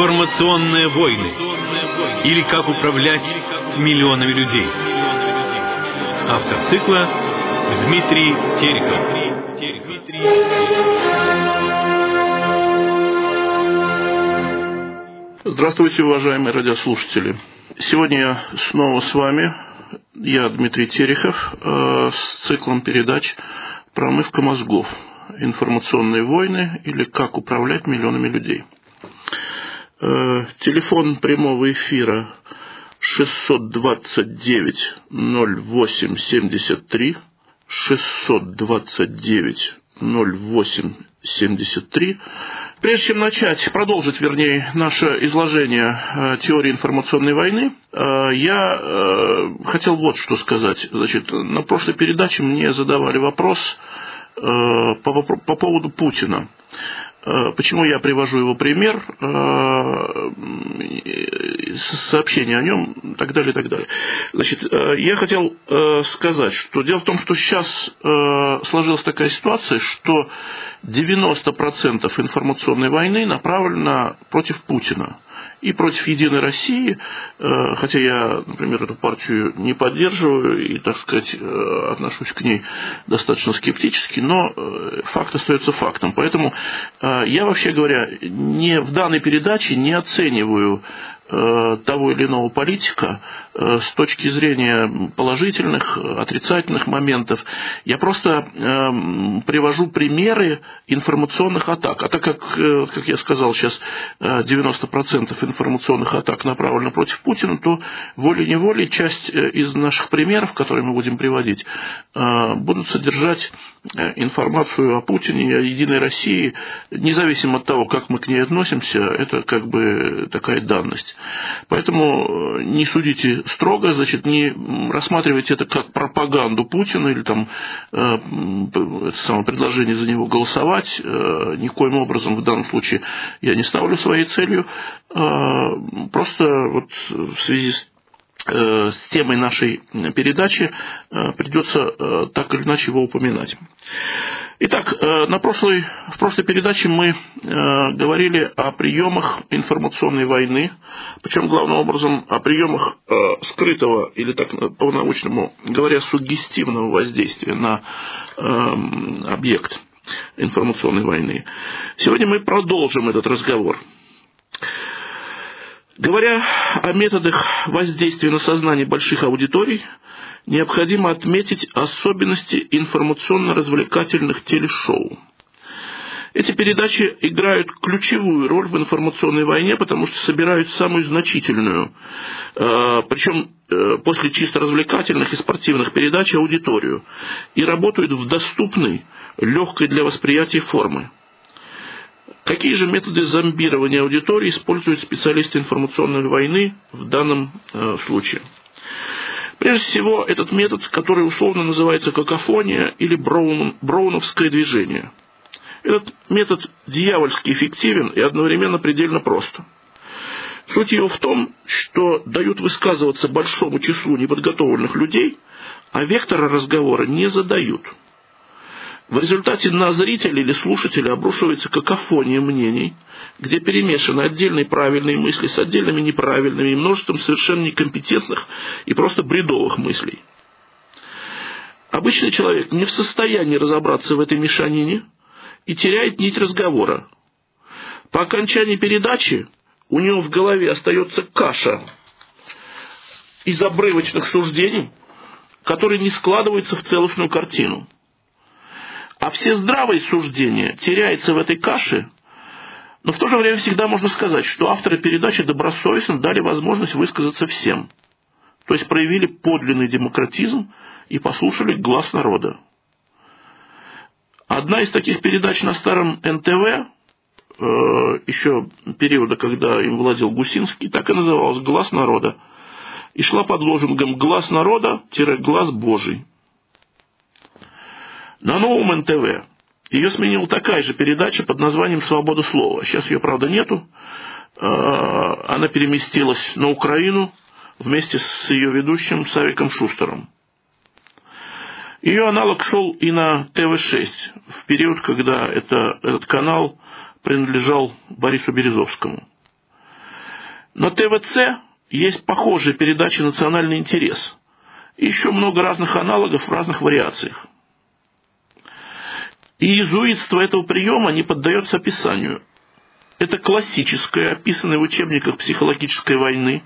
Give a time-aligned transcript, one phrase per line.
[0.00, 1.30] Информационные войны.
[2.24, 3.20] Или как управлять
[3.76, 4.66] миллионами людей.
[6.26, 7.06] Автор цикла
[7.84, 8.96] Дмитрий Терехов.
[15.44, 17.36] Здравствуйте, уважаемые радиослушатели.
[17.78, 18.38] Сегодня я
[18.70, 19.52] снова с вами.
[20.14, 23.36] Я Дмитрий Терехов э, с циклом передач
[23.92, 24.86] «Промывка мозгов.
[25.40, 28.64] Информационные войны» или «Как управлять миллионами людей».
[30.02, 32.34] Э, телефон прямого эфира
[33.00, 37.16] 629 08 73
[37.66, 42.18] 629 08 73.
[42.80, 50.16] Прежде чем начать, продолжить, вернее, наше изложение э, теории информационной войны, э, я хотел вот
[50.16, 50.88] что сказать.
[50.92, 53.58] Значит, на прошлой передаче мне задавали вопрос
[54.34, 56.48] по, по поводу Путина.
[57.22, 60.30] Э, почему я привожу его пример, э,
[62.08, 63.86] сообщение о нем и так далее, и так далее.
[64.32, 65.54] Значит, э, я хотел
[66.04, 67.94] сказать, что дело в том, что сейчас
[68.68, 70.30] сложилась такая ситуация, что
[70.82, 75.18] 90% информационной войны направлена против Путина
[75.60, 76.96] и против «Единой России»,
[77.38, 82.62] э, хотя я, например, эту партию не поддерживаю и, так сказать, э, отношусь к ней
[83.06, 86.12] достаточно скептически, но э, факт остается фактом.
[86.12, 86.52] Поэтому
[87.00, 90.82] я, вообще говоря, не, в данной передаче не оцениваю
[91.30, 93.20] того или иного политика
[93.54, 97.44] э, с точки зрения положительных, отрицательных моментов.
[97.84, 102.02] Я просто эм, привожу примеры информационных атак.
[102.02, 103.80] А так как, э, как я сказал, сейчас
[104.20, 107.80] 90% информационных атак направлено против Путина, то
[108.16, 111.64] волей-неволей часть из наших примеров, которые мы будем приводить,
[112.14, 113.52] будут содержать
[114.16, 116.54] информацию о Путине о Единой России,
[116.90, 121.16] независимо от того, как мы к ней относимся, это как бы такая данность.
[121.68, 124.52] Поэтому э, не судите строго, значит, не
[124.90, 127.48] рассматривайте это как пропаганду Путина или там
[127.92, 128.18] э,
[128.68, 131.00] это самое предложение за него голосовать.
[131.02, 133.02] Э, никоим образом в данном случае
[133.40, 134.66] я не ставлю своей целью.
[136.12, 137.89] Просто вот в связи с
[138.46, 139.80] с темой нашей
[140.14, 140.70] передачи
[141.36, 143.56] придется так или иначе его упоминать.
[144.62, 145.82] Итак, э, на прошлой,
[146.12, 147.14] в прошлой передаче мы э,
[147.94, 150.70] говорили о приемах информационной войны,
[151.22, 157.82] причем главным образом о приемах э, скрытого или так по-научному говоря суггестивного воздействия на
[158.36, 159.80] объект
[160.36, 161.44] информационной войны.
[161.96, 163.78] Сегодня мы продолжим этот разговор.
[166.00, 166.42] Говоря
[166.82, 169.84] о методах воздействия на сознание больших аудиторий,
[170.46, 175.18] необходимо отметить особенности информационно-развлекательных телешоу.
[176.32, 181.92] Эти передачи играют ключевую роль в информационной войне, потому что собирают самую значительную,
[182.54, 187.04] э, причем э, после чисто развлекательных и спортивных передач аудиторию,
[187.54, 189.04] и работают в доступной,
[189.36, 191.10] легкой для восприятия формы.
[192.44, 198.42] Какие же методы зомбирования аудитории используют специалисты информационной войны в данном э, случае?
[199.58, 205.12] Прежде всего, этот метод, который условно называется какофония или броун, броуновское движение.
[205.82, 209.54] Этот метод дьявольски эффективен и одновременно предельно прост.
[210.68, 215.38] Суть его в том, что дают высказываться большому числу неподготовленных людей,
[215.92, 217.82] а вектора разговора не задают–
[219.10, 222.94] в результате на зрителя или слушателя обрушивается какофония мнений,
[223.40, 228.46] где перемешаны отдельные правильные мысли с отдельными неправильными и множеством совершенно некомпетентных
[228.86, 230.20] и просто бредовых мыслей.
[231.90, 235.04] Обычный человек не в состоянии разобраться в этой мешанине
[235.66, 237.08] и теряет нить разговора.
[238.12, 239.48] По окончании передачи
[239.88, 241.82] у него в голове остается каша
[243.44, 244.90] из обрывочных суждений,
[245.64, 247.88] которые не складываются в целостную картину–
[249.20, 252.08] а все здравые суждения теряются в этой каше,
[253.02, 257.46] но в то же время всегда можно сказать, что авторы передачи добросовестно дали возможность высказаться
[257.46, 257.90] всем.
[258.66, 260.72] То есть проявили подлинный демократизм
[261.08, 262.58] и послушали глаз народа.
[264.48, 266.84] Одна из таких передач на старом НТВ, э,
[268.26, 268.68] еще
[268.98, 272.36] периода, когда им владел Гусинский, так и называлась «Глаз народа».
[273.12, 276.24] И шла под лозунгом «Глаз народа-глаз Божий».
[278.40, 279.44] На новом НТВ
[279.90, 282.84] ее сменила такая же передача под названием «Свобода слова».
[282.84, 283.86] Сейчас ее, правда, нету.
[284.56, 287.32] А, она переместилась на Украину
[287.78, 290.30] вместе с ее ведущим Савиком Шустером.
[292.02, 294.08] Ее аналог шел и на ТВ-6
[294.48, 296.78] в период, когда это, этот канал
[297.22, 299.28] принадлежал Борису Березовскому.
[300.72, 301.58] На ТВЦ
[301.90, 304.38] есть похожие передачи «Национальный интерес».
[304.96, 307.46] И еще много разных аналогов в разных вариациях.
[309.60, 312.42] И иезуитство этого приема не поддается описанию.
[313.18, 316.62] Это классическая, описанная в учебниках психологической войны,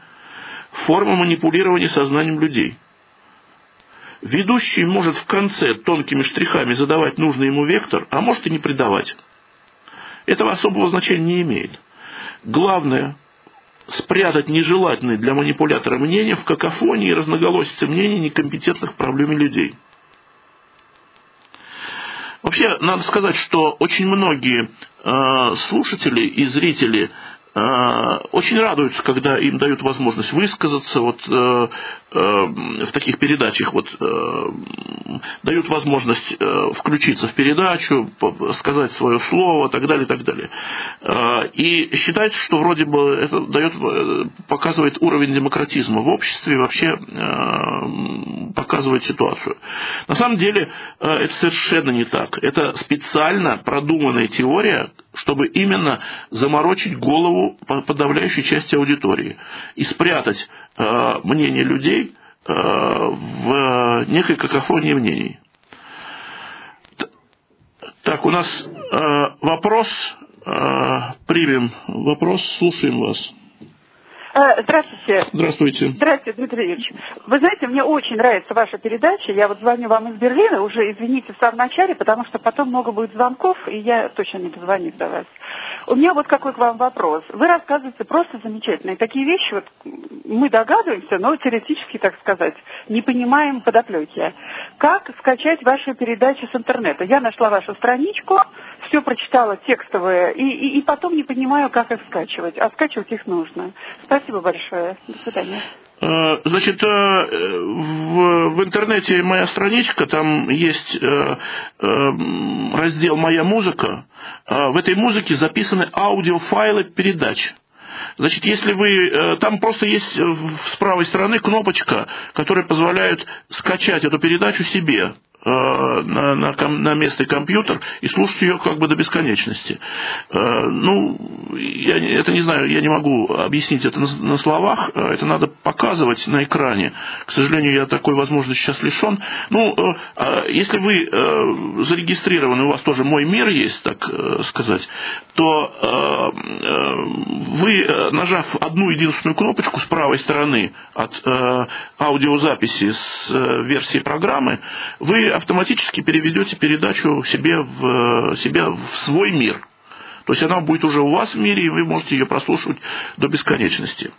[0.70, 2.76] форма манипулирования сознанием людей.
[4.23, 9.17] Ведущий может в конце тонкими штрихами задавать нужный ему вектор, а может и не придавать.
[10.25, 11.81] Этого особого значения не имеет.
[12.44, 13.17] Главное–
[13.88, 19.75] спрятать нежелательные для манипулятора мнения в какофонии и разноголосице мнений некомпетентных в проблеме людей.
[22.44, 24.69] Вообще, надо сказать, что очень многие
[25.02, 27.11] э, слушатели и зрители
[27.55, 31.01] очень радуются, когда им дают возможность высказаться.
[31.01, 31.69] Вот э,
[32.15, 34.51] Э, в таких передачах вот э,
[35.43, 38.09] дают возможность э, включиться в передачу,
[38.53, 40.49] сказать свое слово, так далее, так далее.
[41.55, 43.73] И считается, что вроде бы это дает,
[44.47, 46.97] показывает уровень демократизма в обществе, вообще
[48.55, 49.57] показывает ситуацию.
[50.07, 52.39] На самом деле это совершенно не так.
[52.43, 56.00] Это специально продуманная теория, чтобы именно
[56.31, 59.37] заморочить голову подавляющей части аудитории
[59.76, 62.14] и спрятать мнение людей
[62.46, 65.38] Э, в некой какофонии мнений.
[68.02, 68.99] Так, у нас э,
[69.40, 69.88] вопрос.
[70.44, 73.34] Э, примем вопрос, слушаем вас.
[74.35, 75.27] Э, здравствуйте.
[75.33, 75.89] Здравствуйте.
[75.91, 76.91] Здравствуйте, Дмитрий Юрьевич.
[77.25, 79.31] Вы знаете, мне очень нравится ваша передача.
[79.31, 82.91] Я вот звоню вам из Берлина, уже извините в самом начале, потому что потом много
[82.91, 85.27] будет звонков, и я точно не дозвонюсь до вас.
[85.87, 87.25] У меня вот какой к вам вопрос.
[87.29, 89.65] Вы рассказываете просто замечательные такие вещи, вот
[90.25, 92.55] мы догадываемся, но теоретически, так сказать,
[92.89, 94.35] не понимаем подоплеки.
[94.79, 97.05] Как скачать ваши передачи с интернета?
[97.05, 98.39] Я нашла вашу страничку,
[98.89, 102.59] все прочитала текстовое, и, и, и потом не понимаю, как их скачивать.
[102.59, 103.73] А скачивать их нужно.
[104.05, 104.97] Спасибо большое.
[105.07, 105.61] До свидания.
[106.00, 111.37] Э, значит, э, в, интернете моя страничка, там есть э,
[111.79, 114.06] раздел «Моя музыка».
[114.46, 117.55] В этой музыке записаны аудиофайлы передач.
[118.19, 119.37] Значит, если вы...
[119.41, 125.14] Там просто есть с правой стороны кнопочка, которая позволяет скачать эту передачу себе.
[125.46, 129.79] Э, на, на, на местный компьютер и слушать ее как бы до бесконечности.
[130.31, 130.38] Э,
[130.70, 131.19] ну,
[131.55, 135.49] я это не знаю, я не могу объяснить это на, на словах, э, это надо
[135.49, 136.94] показывать на экране.
[137.26, 139.19] К сожалению, я такой возможности сейчас лишен.
[139.50, 139.75] Ну,
[140.17, 144.02] а если вы зарегистрированы, у вас тоже мой мир есть, так
[144.44, 144.88] сказать,
[145.35, 146.32] то
[147.49, 151.23] вы, нажав одну единственную кнопочку с правой стороны от
[151.99, 153.31] аудиозаписи с
[153.64, 154.61] версии программы,
[155.00, 159.61] вы автоматически переведете передачу себе в, себе в свой мир.
[160.25, 162.79] То есть она будет уже у вас в мире, и вы можете ее прослушивать
[163.17, 164.11] до бесконечности.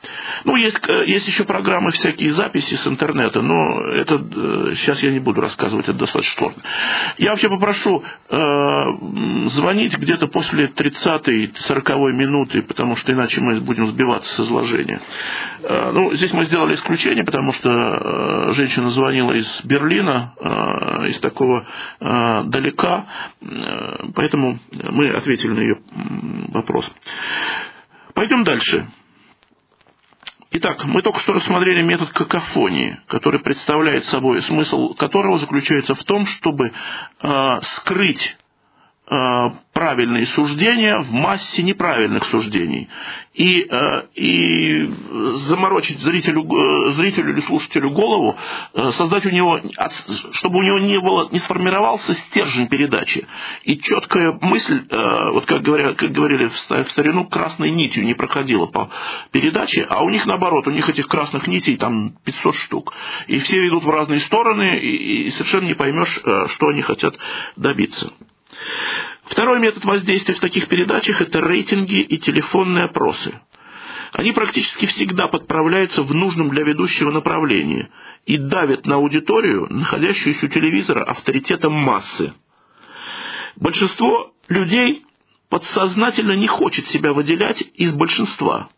[0.43, 5.11] Ну, есть, э, есть еще программы, всякие записи с интернета, но это э, сейчас я
[5.11, 6.61] не буду рассказывать, это достаточно сложно.
[7.17, 8.83] Я вообще попрошу э,
[9.47, 15.01] звонить где-то после 30-й, 40-й минуты, потому что иначе мы будем сбиваться с изложения.
[15.63, 21.19] Э, ну, здесь мы сделали исключение, потому что э, женщина звонила из Берлина, э, из
[21.19, 21.65] такого
[21.99, 23.07] э, далека,
[23.41, 24.59] э, поэтому
[24.91, 26.91] мы ответили на ее вопрос.
[28.13, 28.87] Пойдем дальше.
[30.51, 36.25] Итак, мы только что рассмотрели метод какофонии, который представляет собой смысл которого заключается в том,
[36.25, 36.71] чтобы
[37.21, 38.37] э, скрыть
[39.07, 42.89] правильные суждения в массе неправильных суждений.
[43.33, 44.89] И, э, и
[45.47, 48.37] заморочить зрителю, э, зрителю или слушателю голову,
[48.91, 49.59] создать у него,
[50.31, 53.27] чтобы у него не, было, не сформировался стержень передачи.
[53.63, 58.89] И четкая мысль, вот как, говоря, как говорили в старину, красной нитью не проходила по
[59.31, 62.93] передаче, а у них наоборот, у них этих красных нитей там 500 штук.
[63.27, 67.15] И все идут в разные стороны, и, и совершенно не поймешь, что они хотят
[67.57, 68.13] добиться.
[69.23, 73.39] Второй метод воздействия в таких передачах– это рейтинги и телефонные опросы.
[74.11, 77.89] Они практически всегда подправляются в нужном для ведущего направлении
[78.25, 82.33] и давят на аудиторию, находящуюся у телевизора, авторитетом массы.
[83.57, 85.05] Большинство людей
[85.49, 88.69] подсознательно не хочет себя выделять из большинства.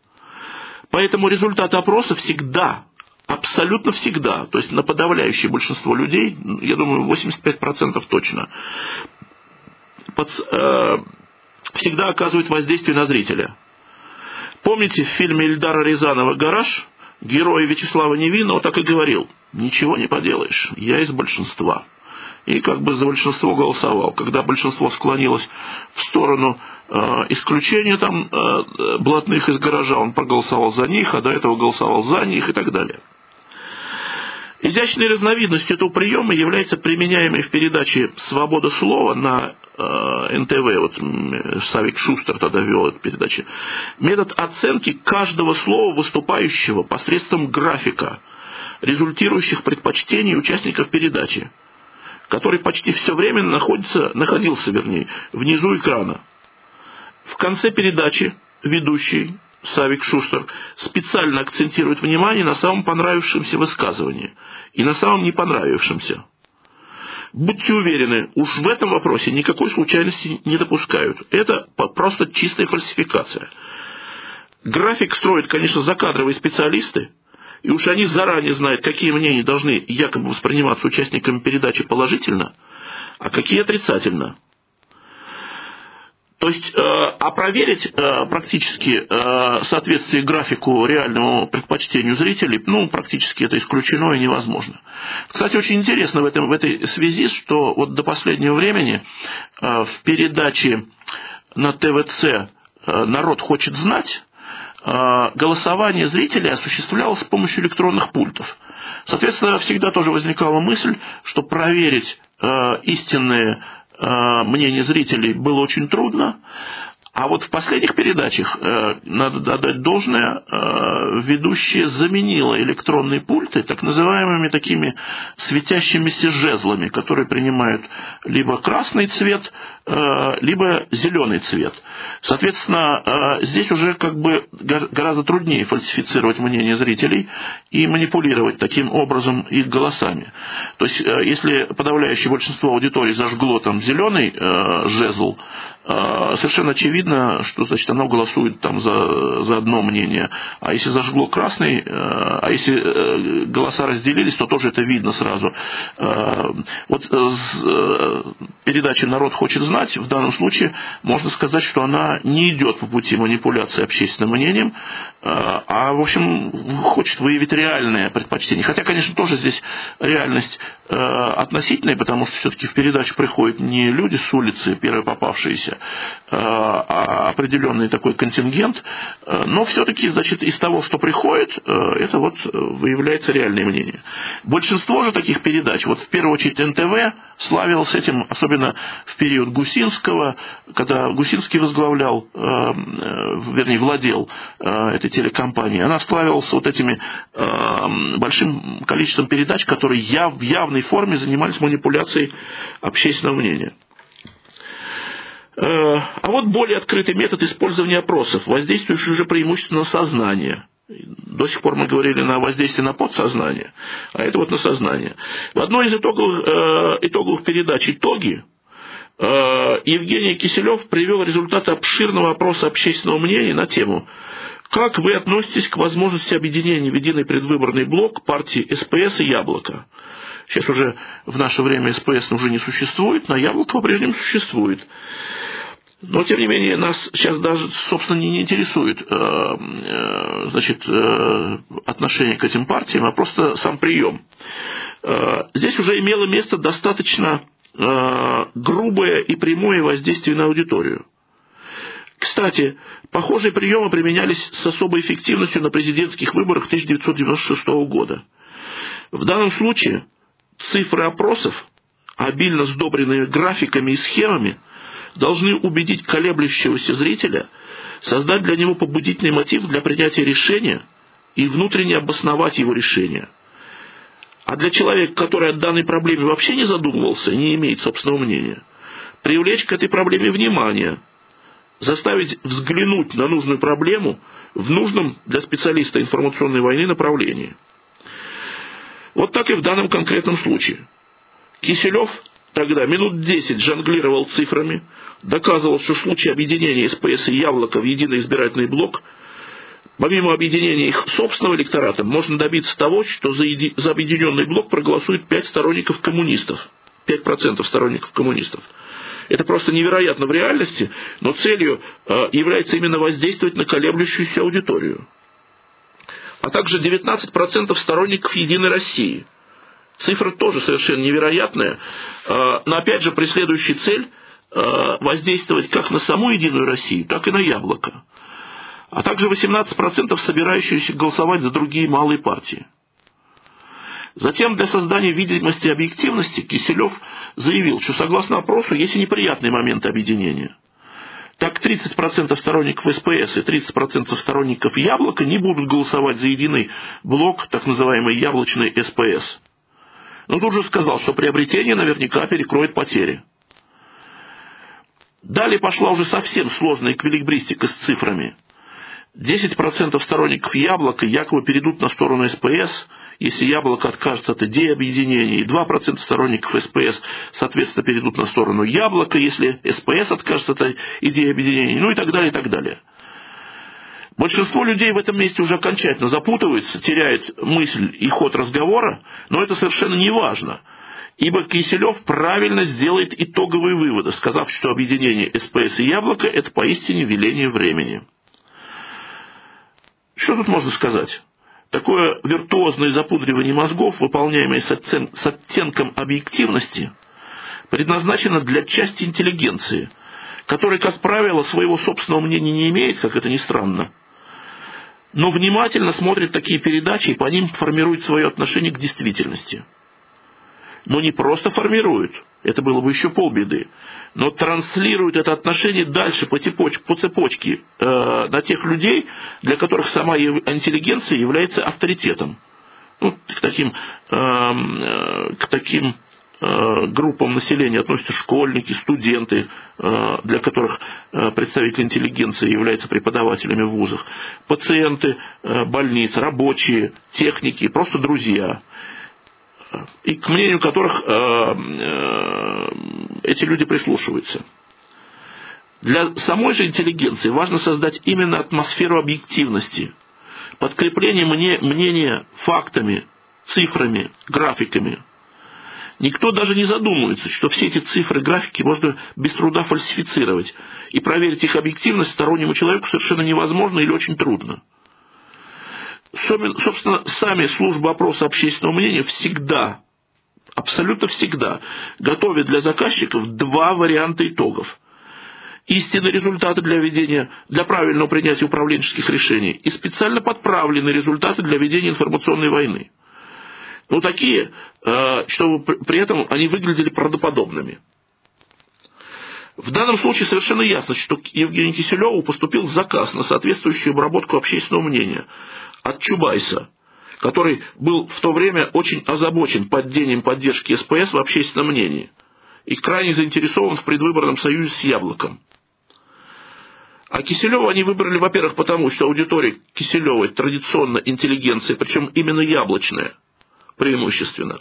[0.90, 2.84] Поэтому результаты опроса всегда,
[3.26, 8.48] абсолютно всегда, то есть на подавляющее большинство людей, я думаю, 85% точно,
[10.18, 10.98] под, э,
[11.74, 13.54] всегда оказывает воздействие на зрителя.
[14.64, 16.88] Помните в фильме Ильдара Рязанова «Гараж»?
[17.20, 21.84] Герой Вячеслава Невинного так и говорил, ничего не поделаешь, я из большинства.
[22.46, 24.12] и как бы за большинство голосовал.
[24.12, 25.48] Когда большинство склонилось
[25.92, 26.58] в сторону
[26.88, 32.02] э, исключения там э, блатных из гаража, он проголосовал за них, а до этого голосовал
[32.04, 33.00] за них и так далее.
[34.62, 42.36] Изящной разновидностью этого приема является применяемый в передаче «Свобода слова» на НТВ, вот Савик Шустер
[42.38, 43.44] тогда вел эту передачу,
[44.00, 48.18] метод оценки каждого слова выступающего посредством графика,
[48.80, 51.50] результирующих предпочтений участников передачи,
[52.28, 56.22] который почти все время находится, находился, вернее, внизу экрана.
[57.24, 64.34] В конце передачи ведущий Савик Шустер специально акцентирует внимание на самом понравившемся высказывании
[64.72, 66.24] и на самом не понравившемся.
[67.32, 71.18] Будьте уверены, уж в этом вопросе никакой случайности не допускают.
[71.30, 73.50] Это просто чистая фальсификация.
[74.64, 77.10] График строят, конечно, закадровые специалисты,
[77.62, 82.54] и уж они заранее знают, какие мнения должны якобы восприниматься участниками передачи положительно,
[83.18, 84.36] а какие отрицательно–
[86.38, 93.42] то есть, э, а проверить э, практически э, соответствие графику реальному предпочтению зрителей, ну, практически
[93.42, 94.80] это исключено и невозможно.
[95.28, 99.02] Кстати, очень интересно в, этом, в этой связи, что вот до последнего времени
[99.60, 100.84] в передаче
[101.56, 102.50] на ТВЦ
[102.86, 104.24] «Народ хочет знать»
[104.84, 108.56] голосование зрителей осуществлялось с помощью электронных пультов.
[109.06, 112.18] Соответственно, всегда тоже возникала мысль, что проверить
[112.82, 116.36] истинные Э, мнение зрителей было очень трудно.
[117.18, 123.82] А вот в последних передачах, э, надо отдать должное, э, ведущая заменила электронные пульты так
[123.82, 124.94] называемыми такими
[125.36, 127.82] светящимися жезлами, которые принимают
[128.24, 129.52] либо красный цвет,
[130.42, 131.72] либо зеленый цвет.
[132.20, 137.26] Соответственно, здесь уже как бы гораздо труднее фальсифицировать мнение зрителей
[137.70, 140.30] и манипулировать таким образом их голосами.
[140.76, 144.34] То есть, если подавляющее большинство аудитории зажгло там зеленый
[144.90, 145.38] жезл,
[145.88, 150.28] совершенно очевидно, что значит, оно голосует там за, за одно мнение.
[150.60, 155.52] А если зажгло красный, э, а если э, голоса разделились, то тоже это видно сразу.
[155.96, 156.50] Э,
[156.88, 157.08] вот
[158.64, 163.16] передача «Народ хочет знать» в данном случае можно сказать, что она не идет по пути
[163.16, 164.74] манипуляции общественным мнением,
[165.20, 166.52] а, в общем,
[166.82, 168.64] хочет выявить реальное предпочтение.
[168.64, 169.60] Хотя, конечно, тоже здесь
[169.98, 175.78] реальность относительная, потому что все-таки в передачу приходят не люди с улицы, первые попавшиеся,
[176.30, 178.82] Э, а определенный такой контингент,
[179.24, 184.00] э, но все-таки, значит, из того, что приходит, э, это вот выявляется реальное мнение.
[184.44, 188.74] Большинство же таких передач, вот в первую очередь НТВ славилась этим, особенно
[189.06, 190.36] в период Гусинского,
[190.74, 194.28] когда Гусинский возглавлял, вернее, владел
[194.58, 196.98] этой телекомпанией, она славилась вот этими
[198.18, 200.42] большим количеством передач, которые в
[200.78, 202.32] явной форме занимались манипуляцией
[202.80, 203.72] общественного мнения.
[205.56, 210.68] Э, а вот более открытый метод использования опросов, воздействующий уже преимущественно на сознание.
[210.88, 213.72] До сих пор мы говорили на воздействие на подсознание,
[214.14, 215.16] а это вот на сознание.
[215.54, 218.42] В одной из итоговых, э, итоговых передач «Итоги»
[219.18, 224.06] э, Евгений Киселев привел результаты обширного опроса общественного мнения на тему
[224.70, 229.86] «Как вы относитесь к возможности объединения в единый предвыборный блок партии СПС и Яблоко?»
[230.48, 234.80] Сейчас уже в наше время СПС уже не существует, но Яблоко по-прежнему существует.
[236.00, 242.36] Но, тем не менее, нас сейчас даже, собственно, не интересует э, э, значит, э, отношение
[242.36, 244.20] к этим партиям, а просто сам прием.
[245.54, 251.06] Здесь уже имело место достаточно грубое и прямое воздействие на аудиторию.
[252.18, 252.76] Кстати,
[253.12, 258.24] похожие приемы применялись с особой эффективностью на президентских выборах 1996 года.
[259.12, 260.04] В данном случае
[260.58, 261.54] цифры опросов,
[262.16, 264.58] обильно сдобренные графиками и схемами,
[265.14, 267.48] должны убедить колеблющегося зрителя,
[268.02, 270.82] создать для него побудительный мотив для принятия решения
[271.34, 273.28] и внутренне обосновать его решение.
[274.44, 278.62] А для человека, который о данной проблеме вообще не задумывался, не имеет собственного мнения,
[279.22, 280.98] привлечь к этой проблеме внимание,
[281.80, 284.18] заставить взглянуть на нужную проблему
[284.54, 287.54] в нужном для специалиста информационной войны направлении.
[289.18, 290.86] Вот так и в данном конкретном случае.
[291.60, 292.08] Киселев
[292.52, 294.80] тогда минут 10 жонглировал цифрами,
[295.24, 299.02] доказывал, что в случае объединения СПС и Яблоко в единый избирательный блок,
[299.96, 303.74] помимо объединения их собственного электората, можно добиться того, что за, еди...
[303.76, 306.68] за объединенный блок проголосует 5 сторонников коммунистов,
[307.08, 308.62] 5% сторонников коммунистов.
[309.28, 315.08] Это просто невероятно в реальности, но целью э, является именно воздействовать на колеблющуюся аудиторию.
[316.40, 319.26] А также 19% сторонников «Единой России»,
[319.98, 321.78] Цифра тоже совершенно невероятная,
[322.24, 324.08] э, но опять же преследующая цель
[324.50, 328.04] э, воздействовать как на саму Единую Россию, так и на Яблоко,
[328.90, 332.66] а также 18% собирающиеся голосовать за другие малые партии.
[334.14, 336.92] Затем для создания видимости и объективности Киселев
[337.36, 340.56] заявил, что согласно опросу есть и неприятные моменты объединения.
[341.38, 346.70] Так 30% сторонников СПС и 30% сторонников Яблока не будут голосовать за единый
[347.04, 349.40] блок, так называемый яблочный СПС.
[350.26, 353.22] Но тут же сказал, что приобретение наверняка перекроет потери.
[355.22, 358.36] Далее пошла уже совсем сложная эквилибристика с цифрами–
[359.18, 365.44] 10% сторонников яблока якобы перейдут на сторону СПС, если яблоко откажется от идеи объединения, и
[365.44, 371.90] 2% сторонников СПС, соответственно, перейдут на сторону яблока, если СПС откажется от идеи объединения, ну
[371.90, 372.78] и так далее, и так далее.
[374.16, 379.54] Большинство людей в этом месте уже окончательно запутываются, теряют мысль и ход разговора, но это
[379.54, 380.60] совершенно не важно,
[381.16, 387.48] ибо Киселев правильно сделает итоговые выводы, сказав, что объединение СПС и яблоко– это поистине веление
[387.48, 388.02] времени.
[390.14, 391.22] Что тут можно сказать?
[391.70, 395.10] Такое виртуозное запудривание мозгов, выполняемое с, оттен...
[395.12, 396.92] с оттенком объективности,
[397.68, 399.90] предназначено для части интеллигенции,
[400.46, 403.92] которая, как правило, своего собственного мнения не имеет, как это ни странно,
[405.12, 409.64] но внимательно смотрит такие передачи и по ним формирует свое отношение к действительности.
[410.88, 413.68] Но не просто формирует, это было бы еще полбеды,
[414.14, 419.04] но транслирует это отношение дальше по, цепоч, по цепочке э, на тех людей,
[419.42, 422.38] для которых сама интеллигенция является авторитетом.
[423.00, 425.94] Ну, к таким, э, э, к таким
[426.40, 429.46] э, группам населения относятся школьники, студенты,
[429.78, 430.80] э, для которых
[431.12, 434.06] э, представители интеллигенции являются преподавателями в вузах,
[434.46, 438.62] пациенты больниц, рабочие, техники, просто друзья
[440.04, 442.68] и к мнению которых э, э,
[443.24, 444.44] эти люди прислушиваются.
[445.82, 449.92] Для самой же интеллигенции важно создать именно атмосферу объективности,
[450.58, 453.06] подкрепление мнения фактами,
[453.44, 455.02] цифрами, графиками.
[456.00, 460.54] Никто даже не задумывается, что все эти цифры, графики можно без труда фальсифицировать,
[460.90, 464.62] и проверить их объективность стороннему человеку совершенно невозможно или очень трудно.
[466.14, 469.80] Собственно, сами службы опроса общественного мнения всегда,
[470.54, 471.60] абсолютно всегда,
[471.98, 474.78] готовят для заказчиков два варианта итогов.
[475.66, 481.90] Истинные результаты для ведения, для правильного принятия управленческих решений и специально подправленные результаты для ведения
[481.90, 482.90] информационной войны.
[483.90, 484.50] Ну, такие,
[484.84, 487.78] э, чтобы при этом они выглядели правдоподобными.
[489.58, 495.26] В данном случае совершенно ясно, что Евгению Киселеву поступил заказ на соответствующую обработку общественного мнения
[495.88, 496.70] от Чубайса,
[497.20, 502.10] который был в то время очень озабочен падением поддержки СПС в общественном мнении
[502.66, 505.40] и крайне заинтересован в предвыборном союзе с Яблоком.
[507.08, 513.14] А Киселева они выбрали, во-первых, потому что аудитория Киселевой традиционно интеллигенция, причем именно яблочная,
[513.78, 514.60] преимущественно.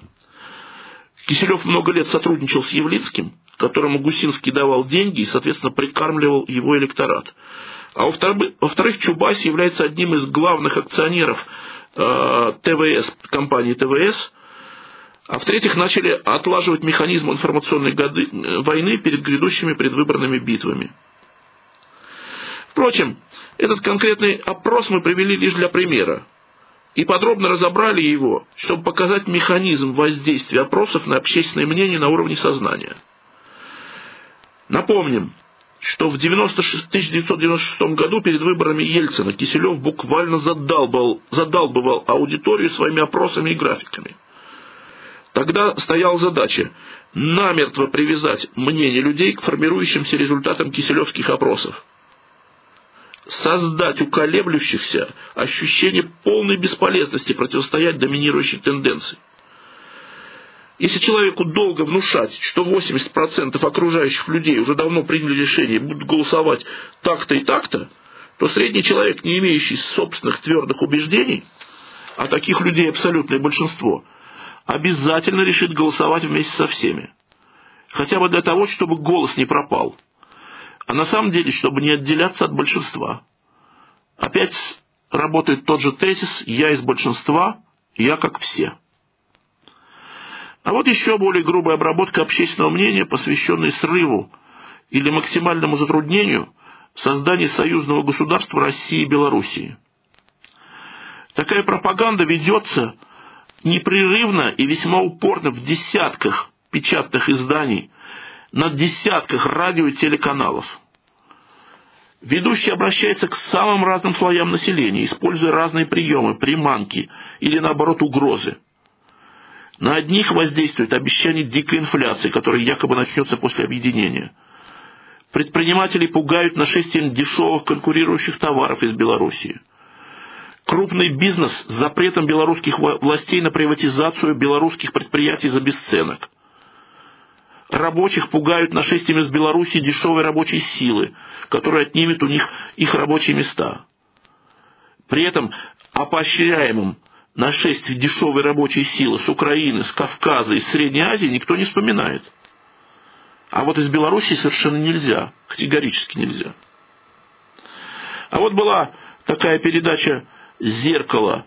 [1.28, 7.34] Киселев много лет сотрудничал с Явлицким, которому Гусинский давал деньги и, соответственно, прикармливал его электорат.
[7.96, 11.44] А во-вторых, Чубайс является одним из главных акционеров
[11.96, 14.32] э, ТВС, компании ТВС,
[15.28, 20.92] а в-третьих, начали отлаживать механизм информационной годы, э, войны перед грядущими предвыборными битвами.
[22.70, 23.18] Впрочем,
[23.58, 26.24] этот конкретный опрос мы привели лишь для примера
[26.94, 32.96] и подробно разобрали его, чтобы показать механизм воздействия опросов на общественное мнение на уровне сознания.
[34.70, 35.34] Напомним,
[35.80, 43.56] что в 1996 году перед выборами Ельцина Киселев буквально задалбал, задалбывал аудиторию своими опросами и
[43.56, 44.16] графиками.
[45.34, 46.72] Тогда стояла задача
[47.14, 51.84] намертво привязать мнение людей к формирующимся результатам киселевских опросов.
[53.28, 59.18] Создать у колеблющихся ощущение полной бесполезности противостоять доминирующей тенденции.
[60.80, 66.66] Если человеку долго внушать, что 80% окружающих людей уже давно приняли решение будут голосовать
[67.02, 67.90] так-то и так-то,
[68.38, 71.44] то средний человек, не имеющий собственных твердых убеждений,
[72.16, 74.04] а таких людей абсолютное большинство,
[74.66, 77.10] обязательно решит голосовать вместе со всеми.
[77.90, 79.96] Хотя бы для того, чтобы голос не пропал.
[80.86, 83.24] А на самом деле, чтобы не отделяться от большинства.
[84.18, 84.56] Опять
[85.10, 87.64] работает тот же тезис «я из большинства,
[87.96, 88.78] я как все».
[90.68, 94.30] А вот еще более грубая обработка общественного мнения, посвященная срыву
[94.90, 96.54] или максимальному затруднению
[96.94, 99.78] создания союзного государства России и Белоруссии.
[101.36, 102.96] Такая пропаганда ведется
[103.64, 107.90] непрерывно и весьма упорно в десятках печатных изданий,
[108.52, 110.82] на десятках радио и телеканалов.
[112.20, 118.58] Ведущий обращается к самым разным слоям населения, используя разные приемы, приманки или, наоборот, угрозы.
[119.80, 124.34] На одних воздействует обещание дикой инфляции, которая якобы начнется после объединения.
[125.32, 129.60] Предприниматели пугают нашествием дешевых конкурирующих товаров из Белоруссии.
[130.66, 136.30] Крупный бизнес с запретом белорусских властей на приватизацию белорусских предприятий за бесценок.
[137.70, 141.14] Рабочих пугают нашествием из Белоруссии дешевой рабочей силы,
[141.50, 143.86] которая отнимет у них их рабочие места.
[145.08, 145.52] При этом
[145.94, 146.98] о поощряемом
[147.38, 152.24] нашествии дешевой рабочей силы с Украины, с Кавказа, из Средней Азии никто не вспоминает.
[153.52, 156.54] А вот из Белоруссии совершенно нельзя, категорически нельзя.
[158.32, 158.92] А вот была
[159.26, 160.26] такая передача
[160.60, 161.46] «Зеркало»,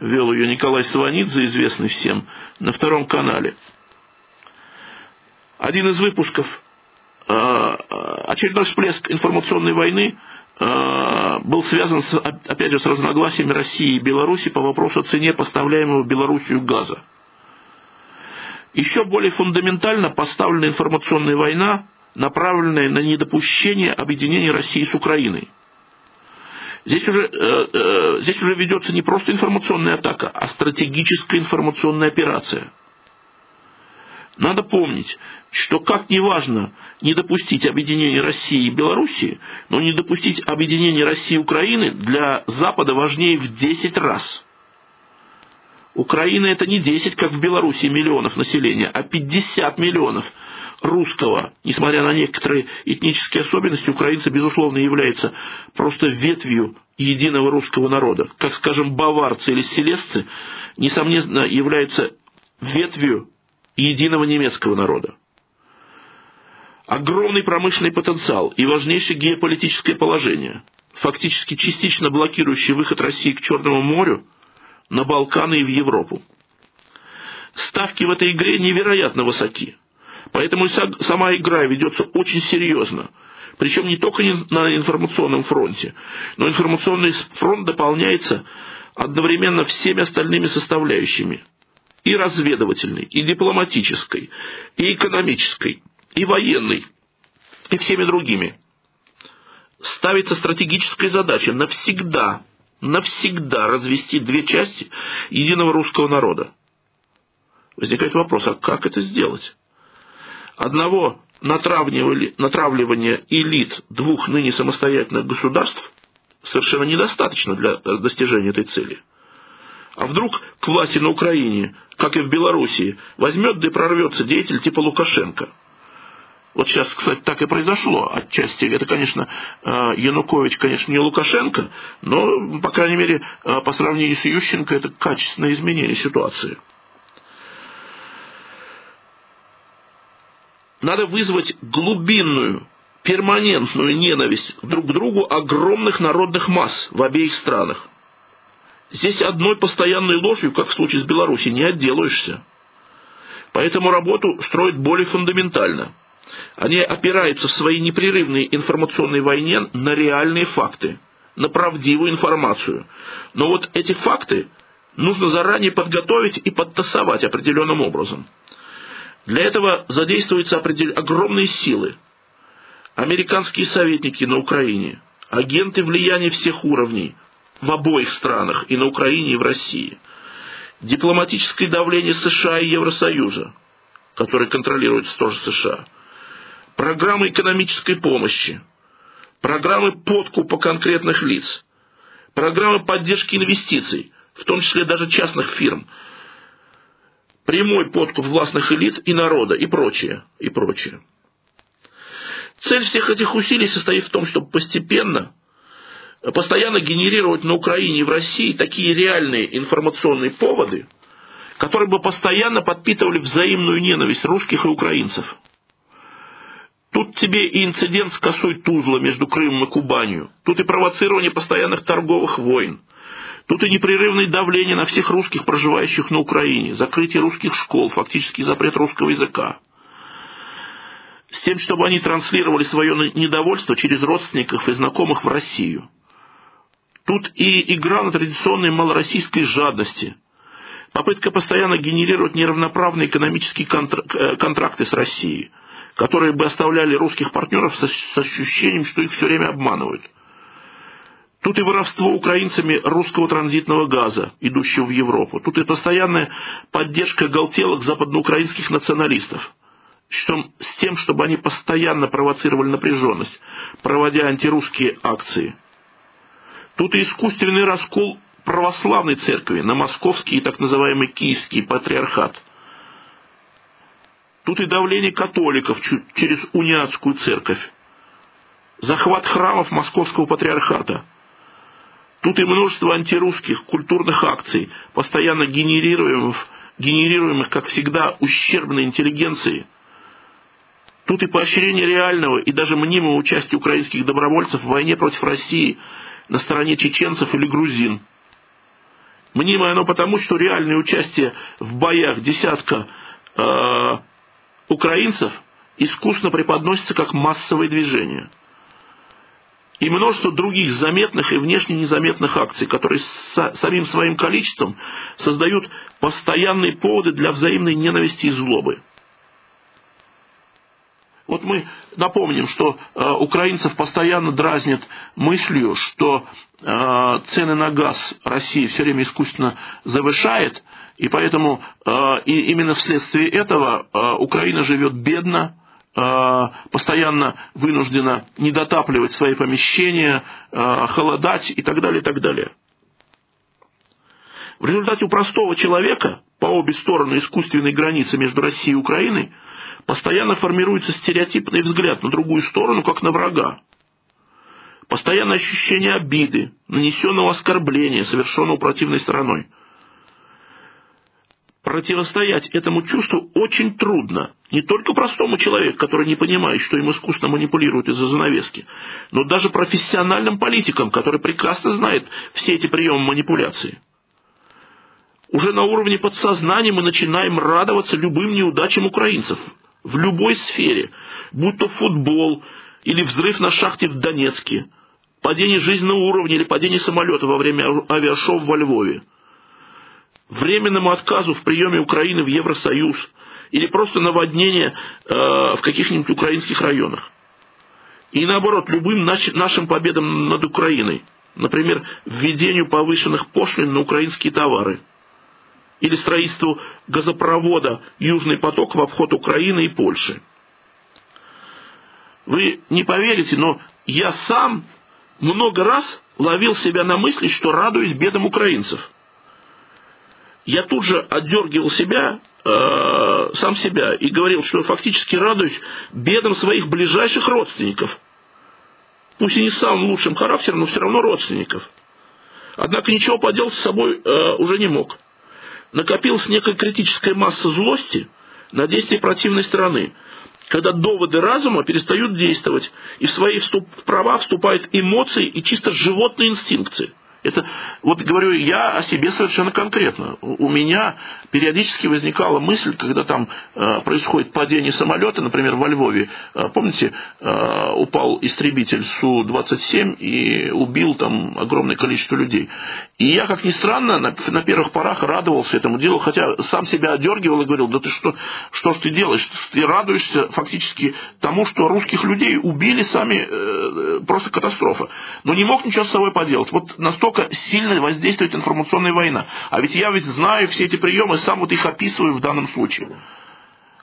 [0.00, 2.26] вел ее Николай Саванидзе, известный всем,
[2.58, 3.54] на втором канале.
[5.58, 6.62] Один из выпусков,
[7.28, 10.16] а, а, очередной всплеск информационной войны
[10.58, 16.02] был связан, с, опять же, с разногласиями России и Беларуси по вопросу о цене поставляемого
[16.04, 17.02] Белоруссию газа.
[18.72, 25.48] Еще более фундаментально поставлена информационная война, направленная на недопущение объединения России с Украиной.
[26.84, 32.70] Здесь уже, э, э, здесь уже ведется не просто информационная атака, а стратегическая информационная операция.
[34.36, 35.18] Надо помнить,
[35.50, 39.38] что как не важно не допустить объединения России и Белоруссии,
[39.70, 44.44] но не допустить объединения России и Украины для Запада важнее в 10 раз.
[45.94, 50.30] Украина это не 10, как в Белоруссии, миллионов населения, а 50 миллионов
[50.82, 51.54] русского.
[51.64, 55.32] Несмотря на некоторые этнические особенности, украинцы, безусловно, являются
[55.74, 58.28] просто ветвью единого русского народа.
[58.36, 60.26] Как, скажем, баварцы или селесцы,
[60.76, 62.12] несомненно, являются
[62.60, 63.30] ветвью
[63.76, 65.14] единого немецкого народа.
[66.86, 70.62] Огромный промышленный потенциал и важнейшее геополитическое положение,
[70.94, 74.24] фактически частично блокирующий выход России к Черному морю,
[74.88, 76.22] на Балканы и в Европу.
[77.54, 79.76] Ставки в этой игре невероятно высоки.
[80.32, 83.10] Поэтому и сама игра ведется очень серьезно.
[83.58, 85.94] Причем не только на информационном фронте,
[86.36, 88.44] но информационный фронт дополняется
[88.94, 91.42] одновременно всеми остальными составляющими.
[92.06, 94.30] И разведывательной, и дипломатической,
[94.76, 95.82] и экономической,
[96.14, 96.86] и военной,
[97.70, 98.58] и всеми другими.
[99.82, 102.44] Ставится стратегическая задача навсегда
[102.80, 104.90] навсегда развести две части
[105.30, 106.52] единого русского народа.
[107.76, 109.56] Возникает вопрос, а как это сделать?
[110.56, 115.92] Одного натравливания элит двух ныне самостоятельных государств
[116.44, 119.02] совершенно недостаточно для достижения этой цели.
[119.96, 124.60] А вдруг к власти на Украине, как и в Белоруссии, возьмет да и прорвется деятель
[124.60, 125.48] типа Лукашенко–
[126.56, 128.64] вот сейчас, кстати, так и произошло отчасти.
[128.64, 129.28] Это, конечно,
[129.62, 134.88] э, Янукович, конечно, не Лукашенко, но, по крайней мере, э, по сравнению с Ющенко, это
[134.88, 136.56] качественное изменение ситуации.
[140.80, 142.66] Надо вызвать глубинную,
[143.02, 147.86] перманентную ненависть друг к другу огромных народных масс в обеих странах.
[148.90, 152.42] Здесь одной постоянной ложью, как в случае с Беларусью, не отделаешься.
[153.52, 155.92] Поэтому работу строят более фундаментально–
[156.56, 160.98] они опираются в своей непрерывной информационной войне на реальные факты,
[161.36, 162.86] на правдивую информацию.
[163.34, 164.48] Но вот эти факты
[164.96, 168.26] нужно заранее подготовить и подтасовать определенным образом.
[169.26, 171.96] Для этого задействуются огромные силы.
[172.94, 177.14] Американские советники на Украине, агенты влияния всех уровней
[177.60, 179.98] в обоих странах, и на Украине, и в России,
[180.80, 183.52] дипломатическое давление США и Евросоюза,
[184.14, 185.84] который контролируется тоже США–
[186.76, 188.60] программы экономической помощи,
[189.40, 191.64] программы подкупа конкретных лиц,
[192.34, 195.88] программы поддержки инвестиций, в том числе даже частных фирм,
[197.44, 201.00] прямой подкуп властных элит и народа и прочее, и прочее.
[202.60, 205.34] Цель всех этих усилий состоит в том, чтобы постепенно,
[206.32, 210.86] постоянно генерировать на Украине и в России такие реальные информационные поводы,
[211.58, 215.36] которые бы постоянно подпитывали взаимную ненависть русских и украинцев–
[216.96, 220.30] Тут тебе и инцидент с косой Тузла между Крымом и Кубанью.
[220.46, 222.80] Тут и провоцирование постоянных торговых войн.
[223.44, 226.72] Тут и непрерывное давление на всех русских, проживающих на Украине.
[226.72, 229.58] Закрытие русских школ, фактически запрет русского языка.
[231.28, 235.90] С тем, чтобы они транслировали свое недовольство через родственников и знакомых в Россию.
[237.06, 240.16] Тут и игра на традиционной малороссийской жадности–
[240.96, 245.50] попытка постоянно генерировать неравноправные экономические э, контракты с Россией,
[245.94, 250.00] которые бы оставляли русских партнеров с ощущением, что их все время обманывают.
[251.42, 255.38] Тут и воровство украинцами русского транзитного газа, идущего в Европу.
[255.38, 256.30] Тут и постоянная
[256.72, 259.54] поддержка галтелок западноукраинских националистов
[260.08, 263.38] с тем, чтобы они постоянно провоцировали напряженность,
[263.82, 265.54] проводя антирусские акции.
[266.76, 272.40] Тут и искусственный раскол православной церкви на московский и так называемый киевский патриархат.
[274.44, 275.80] Тут и давление католиков
[276.14, 277.58] через униатскую церковь.
[278.78, 281.04] Захват храмов московского патриархата.
[282.20, 286.46] Тут и множество антирусских культурных акций, постоянно генерируемых,
[286.78, 289.66] генерируемых как всегда, ущербной интеллигенции.
[291.06, 295.78] Тут и поощрение реального и даже мнимого участия украинских добровольцев в войне против России
[296.28, 298.00] на стороне чеченцев или грузин–
[299.36, 302.86] Мнимое оно потому, что реальное участие в боях десятка
[303.36, 303.98] э,
[304.68, 305.30] украинцев
[305.76, 308.30] искусно преподносится как массовое движение.
[309.78, 314.74] И множество других заметных и внешне незаметных акций, которые с самим своим количеством
[315.18, 315.68] создают
[316.00, 318.80] постоянные поводы для взаимной ненависти и злобы.
[321.26, 324.80] Вот мы напомним, что э, украинцев постоянно дразнят
[325.16, 326.24] мыслью, что
[326.62, 330.62] э, цены на газ России все время искусственно завышает,
[330.96, 335.56] и поэтому э, и именно вследствие этого э, Украина живет бедно,
[335.96, 342.52] э, постоянно вынуждена недотапливать свои помещения, э, холодать и так далее, и так далее.
[344.58, 349.32] В результате у простого человека по обе стороны искусственной границы между Россией и Украиной–
[349.86, 353.60] Постоянно формируется стереотипный взгляд на другую сторону, как на врага.
[354.88, 359.46] Постоянное ощущение обиды, нанесенного оскорбления, совершенного противной стороной.
[361.62, 364.32] Противостоять этому чувству очень трудно.
[364.52, 368.66] Не только простому человеку, который не понимает, что им искусно манипулируют из-за занавески,
[369.10, 373.80] но даже профессиональным политикам, который прекрасно знает все эти приемы манипуляции.
[375.36, 379.38] Уже на уровне подсознания мы начинаем радоваться любым неудачам украинцев–
[379.84, 380.88] в любой сфере,
[381.30, 382.42] будь то футбол
[382.84, 384.64] или взрыв на шахте в Донецке,
[385.20, 389.02] падение жизненного уровня или падение самолета во время авиашоу во Львове,
[390.30, 392.96] временному отказу в приеме Украины в Евросоюз.
[393.50, 397.10] Или просто наводнение э, в каких-нибудь украинских районах.
[398.10, 404.80] И наоборот, любым нашим победам над Украиной, например, введению повышенных пошлин на украинские товары–
[405.80, 406.58] или строительству
[406.88, 410.20] газопровода «Южный поток» в обход Украины и Польши.
[412.24, 414.64] Вы не поверите, но я сам
[415.20, 418.80] много раз ловил себя на мысли, что радуюсь бедам украинцев.
[420.44, 425.60] Я тут же отдергивал себя, э, сам себя, и говорил, что фактически радуюсь
[425.92, 427.98] бедам своих ближайших родственников.
[429.18, 431.68] Пусть и не самым лучшим характером, но все равно родственников.
[432.56, 434.98] Однако ничего поделать с собой э, уже не мог
[435.72, 438.08] накопилась некая критическая масса злости
[438.52, 439.92] на действия противной стороны,
[440.48, 446.30] когда доводы разума перестают действовать, и в свои вступ, права вступают эмоции и чисто животные
[446.30, 446.92] инстинкты–
[447.26, 447.44] это,
[447.82, 450.16] вот говорю я о себе совершенно конкретно.
[450.20, 450.96] У меня
[451.30, 457.72] периодически возникала мысль, когда там э, происходит падение самолета, например, во Львове, э, помните, э,
[457.74, 462.48] упал истребитель Су-27 и убил там огромное количество людей.
[462.98, 466.92] И я, как ни странно, на, на первых порах радовался этому делу, хотя сам себя
[466.92, 468.14] одергивал и говорил, да ты что,
[468.52, 469.28] что ж ты делаешь?
[469.52, 474.88] Ты радуешься фактически тому, что русских людей убили сами, э, просто катастрофа.
[475.24, 476.52] Но не мог ничего с собой поделать.
[476.52, 479.26] Вот настолько насколько сильно воздействует информационная война.
[479.50, 482.88] А ведь я ведь знаю все эти приемы, сам вот их описываю в данном случае.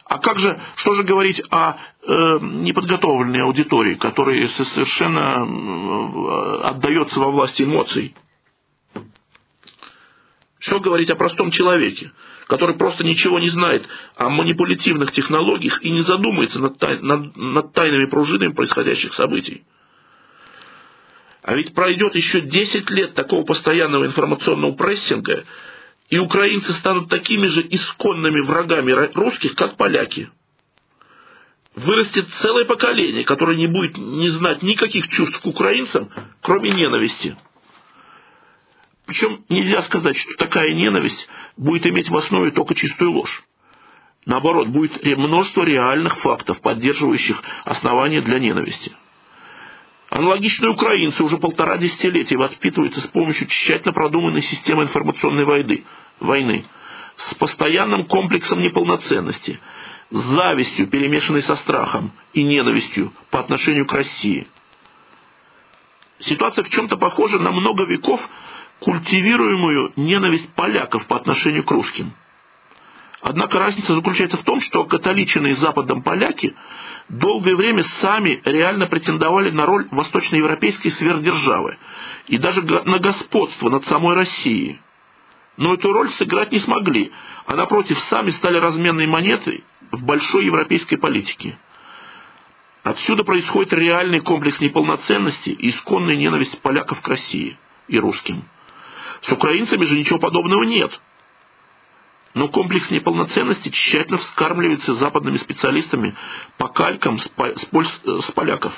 [0.06, 1.76] А как же, что же говорить о э,
[2.42, 8.16] неподготовленной аудитории, которая совершенно отдается во власти эмоций?
[10.60, 12.12] Что говорить о простом человеке,
[12.48, 17.74] который просто ничего не знает о манипулятивных технологиях и не задумается над, тай, над, над
[17.74, 19.64] тайными пружинами происходящих событий?
[21.44, 25.44] А ведь пройдет еще 10 лет такого постоянного информационного прессинга,
[26.10, 30.30] и украинцы станут такими же исконными врагами русских, как поляки.
[31.76, 36.10] Вырастет целое поколение, которое не будет не знать никаких чувств к украинцам,
[36.42, 37.36] кроме ненависти.
[39.06, 41.28] Причем нельзя сказать, что такая ненависть
[41.58, 43.44] будет иметь в основе только чистую ложь.
[44.26, 48.94] Наоборот, будет множество реальных фактов, поддерживающих основания для ненависти.
[50.14, 55.86] Аналогичные украинцы уже полтора десятилетия воспитываются с помощью тщательно продуманной системы информационной войны.
[56.20, 56.66] войны.
[57.16, 59.60] с постоянным комплексом неполноценности,
[60.12, 64.48] с завистью, перемешанной со страхом и ненавистью по отношению к России.
[66.20, 68.30] Ситуация в чем-то похожа на много веков
[68.82, 72.14] культивируемую ненависть поляков по отношению к русским.
[73.24, 76.54] Однако разница заключается в том, что католиченные Западом поляки
[77.08, 81.78] долгое время сами реально претендовали на роль восточноевропейской сверхдержавы
[82.28, 84.82] и даже на господство над самой Россией.
[85.56, 87.14] Но эту роль сыграть не смогли,
[87.46, 91.58] а напротив сами стали разменной монетой в большой европейской политике.
[92.84, 97.58] Отсюда происходит реальный комплекс неполноценности и исконная ненависть поляков к России
[97.88, 98.44] и русским.
[99.22, 101.00] С украинцами же ничего подобного нет.
[102.34, 106.16] Но комплекс неполноценности тщательно вскармливается западными специалистами
[106.58, 108.74] по калькам с, с поляков.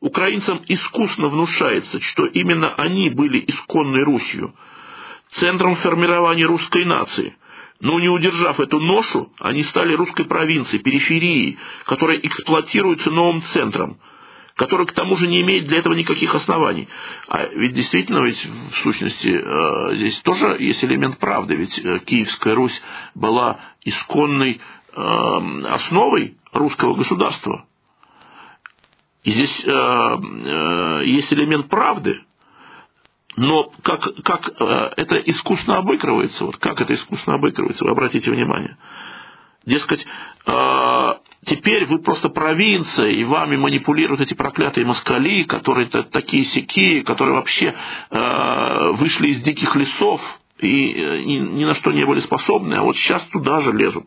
[0.00, 4.54] Украинцам искусно внушается, что именно они были исконной Русью,
[5.32, 7.36] центром формирования русской нации.
[7.80, 13.98] Но не удержав эту ношу, они стали русской провинцией, периферией, которая эксплуатируется новым центром–
[14.56, 16.88] который к тому же не имеет для этого никаких оснований.
[17.28, 22.54] А ведь действительно, ведь в сущности э, здесь тоже есть элемент правды, ведь э, Киевская
[22.54, 22.80] Русь
[23.14, 24.60] была исконной
[24.94, 27.66] эм, основой русского государства.
[29.24, 32.20] И здесь э, есть элемент правды,
[33.36, 38.76] но как, как это искусно обыгрывается, вот как это искусно обыгрывается, вы обратите внимание.
[39.66, 40.06] Дескать,
[41.44, 47.74] теперь вы просто провинция, и вами манипулируют эти проклятые москали, которые такие сики, которые вообще
[48.10, 50.20] э, вышли из диких лесов
[50.58, 54.06] и э, ни, ни на что не были способны, а вот сейчас туда же лезут.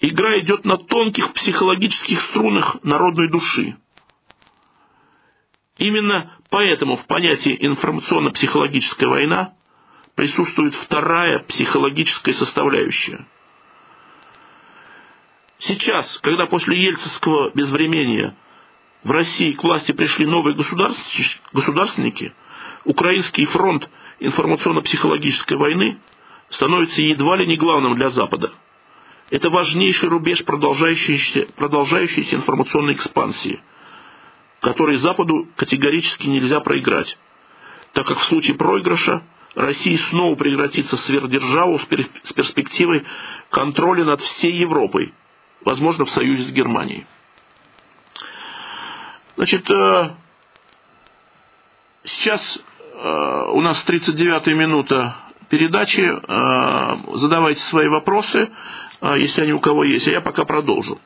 [0.00, 3.76] Игра идет на тонких психологических струнах народной души.
[5.78, 9.54] Именно поэтому в понятии информационно-психологическая война
[10.16, 13.24] присутствует вторая психологическая составляющая.
[15.58, 18.34] Сейчас, когда после ельцинского безвремения
[19.04, 22.32] в России к власти пришли новые государственники,
[22.84, 25.98] Украинский фронт информационно-психологической войны
[26.48, 28.52] становится едва ли не главным для Запада.
[29.28, 33.60] Это важнейший рубеж продолжающейся, продолжающейся информационной экспансии,
[34.60, 37.18] который Западу категорически нельзя проиграть,
[37.92, 39.22] так как в случае проигрыша
[39.56, 43.04] Россия снова превратится в сверхдержаву с перспективой
[43.48, 45.14] контроля над всей Европой,
[45.64, 47.06] возможно, в союзе с Германией.
[49.36, 50.10] Значит, э,
[52.04, 52.58] сейчас
[52.92, 55.16] э, у нас 39-я минута
[55.48, 56.02] передачи.
[56.02, 58.50] Э, задавайте свои вопросы,
[59.00, 60.98] если они у кого есть, а я пока продолжу.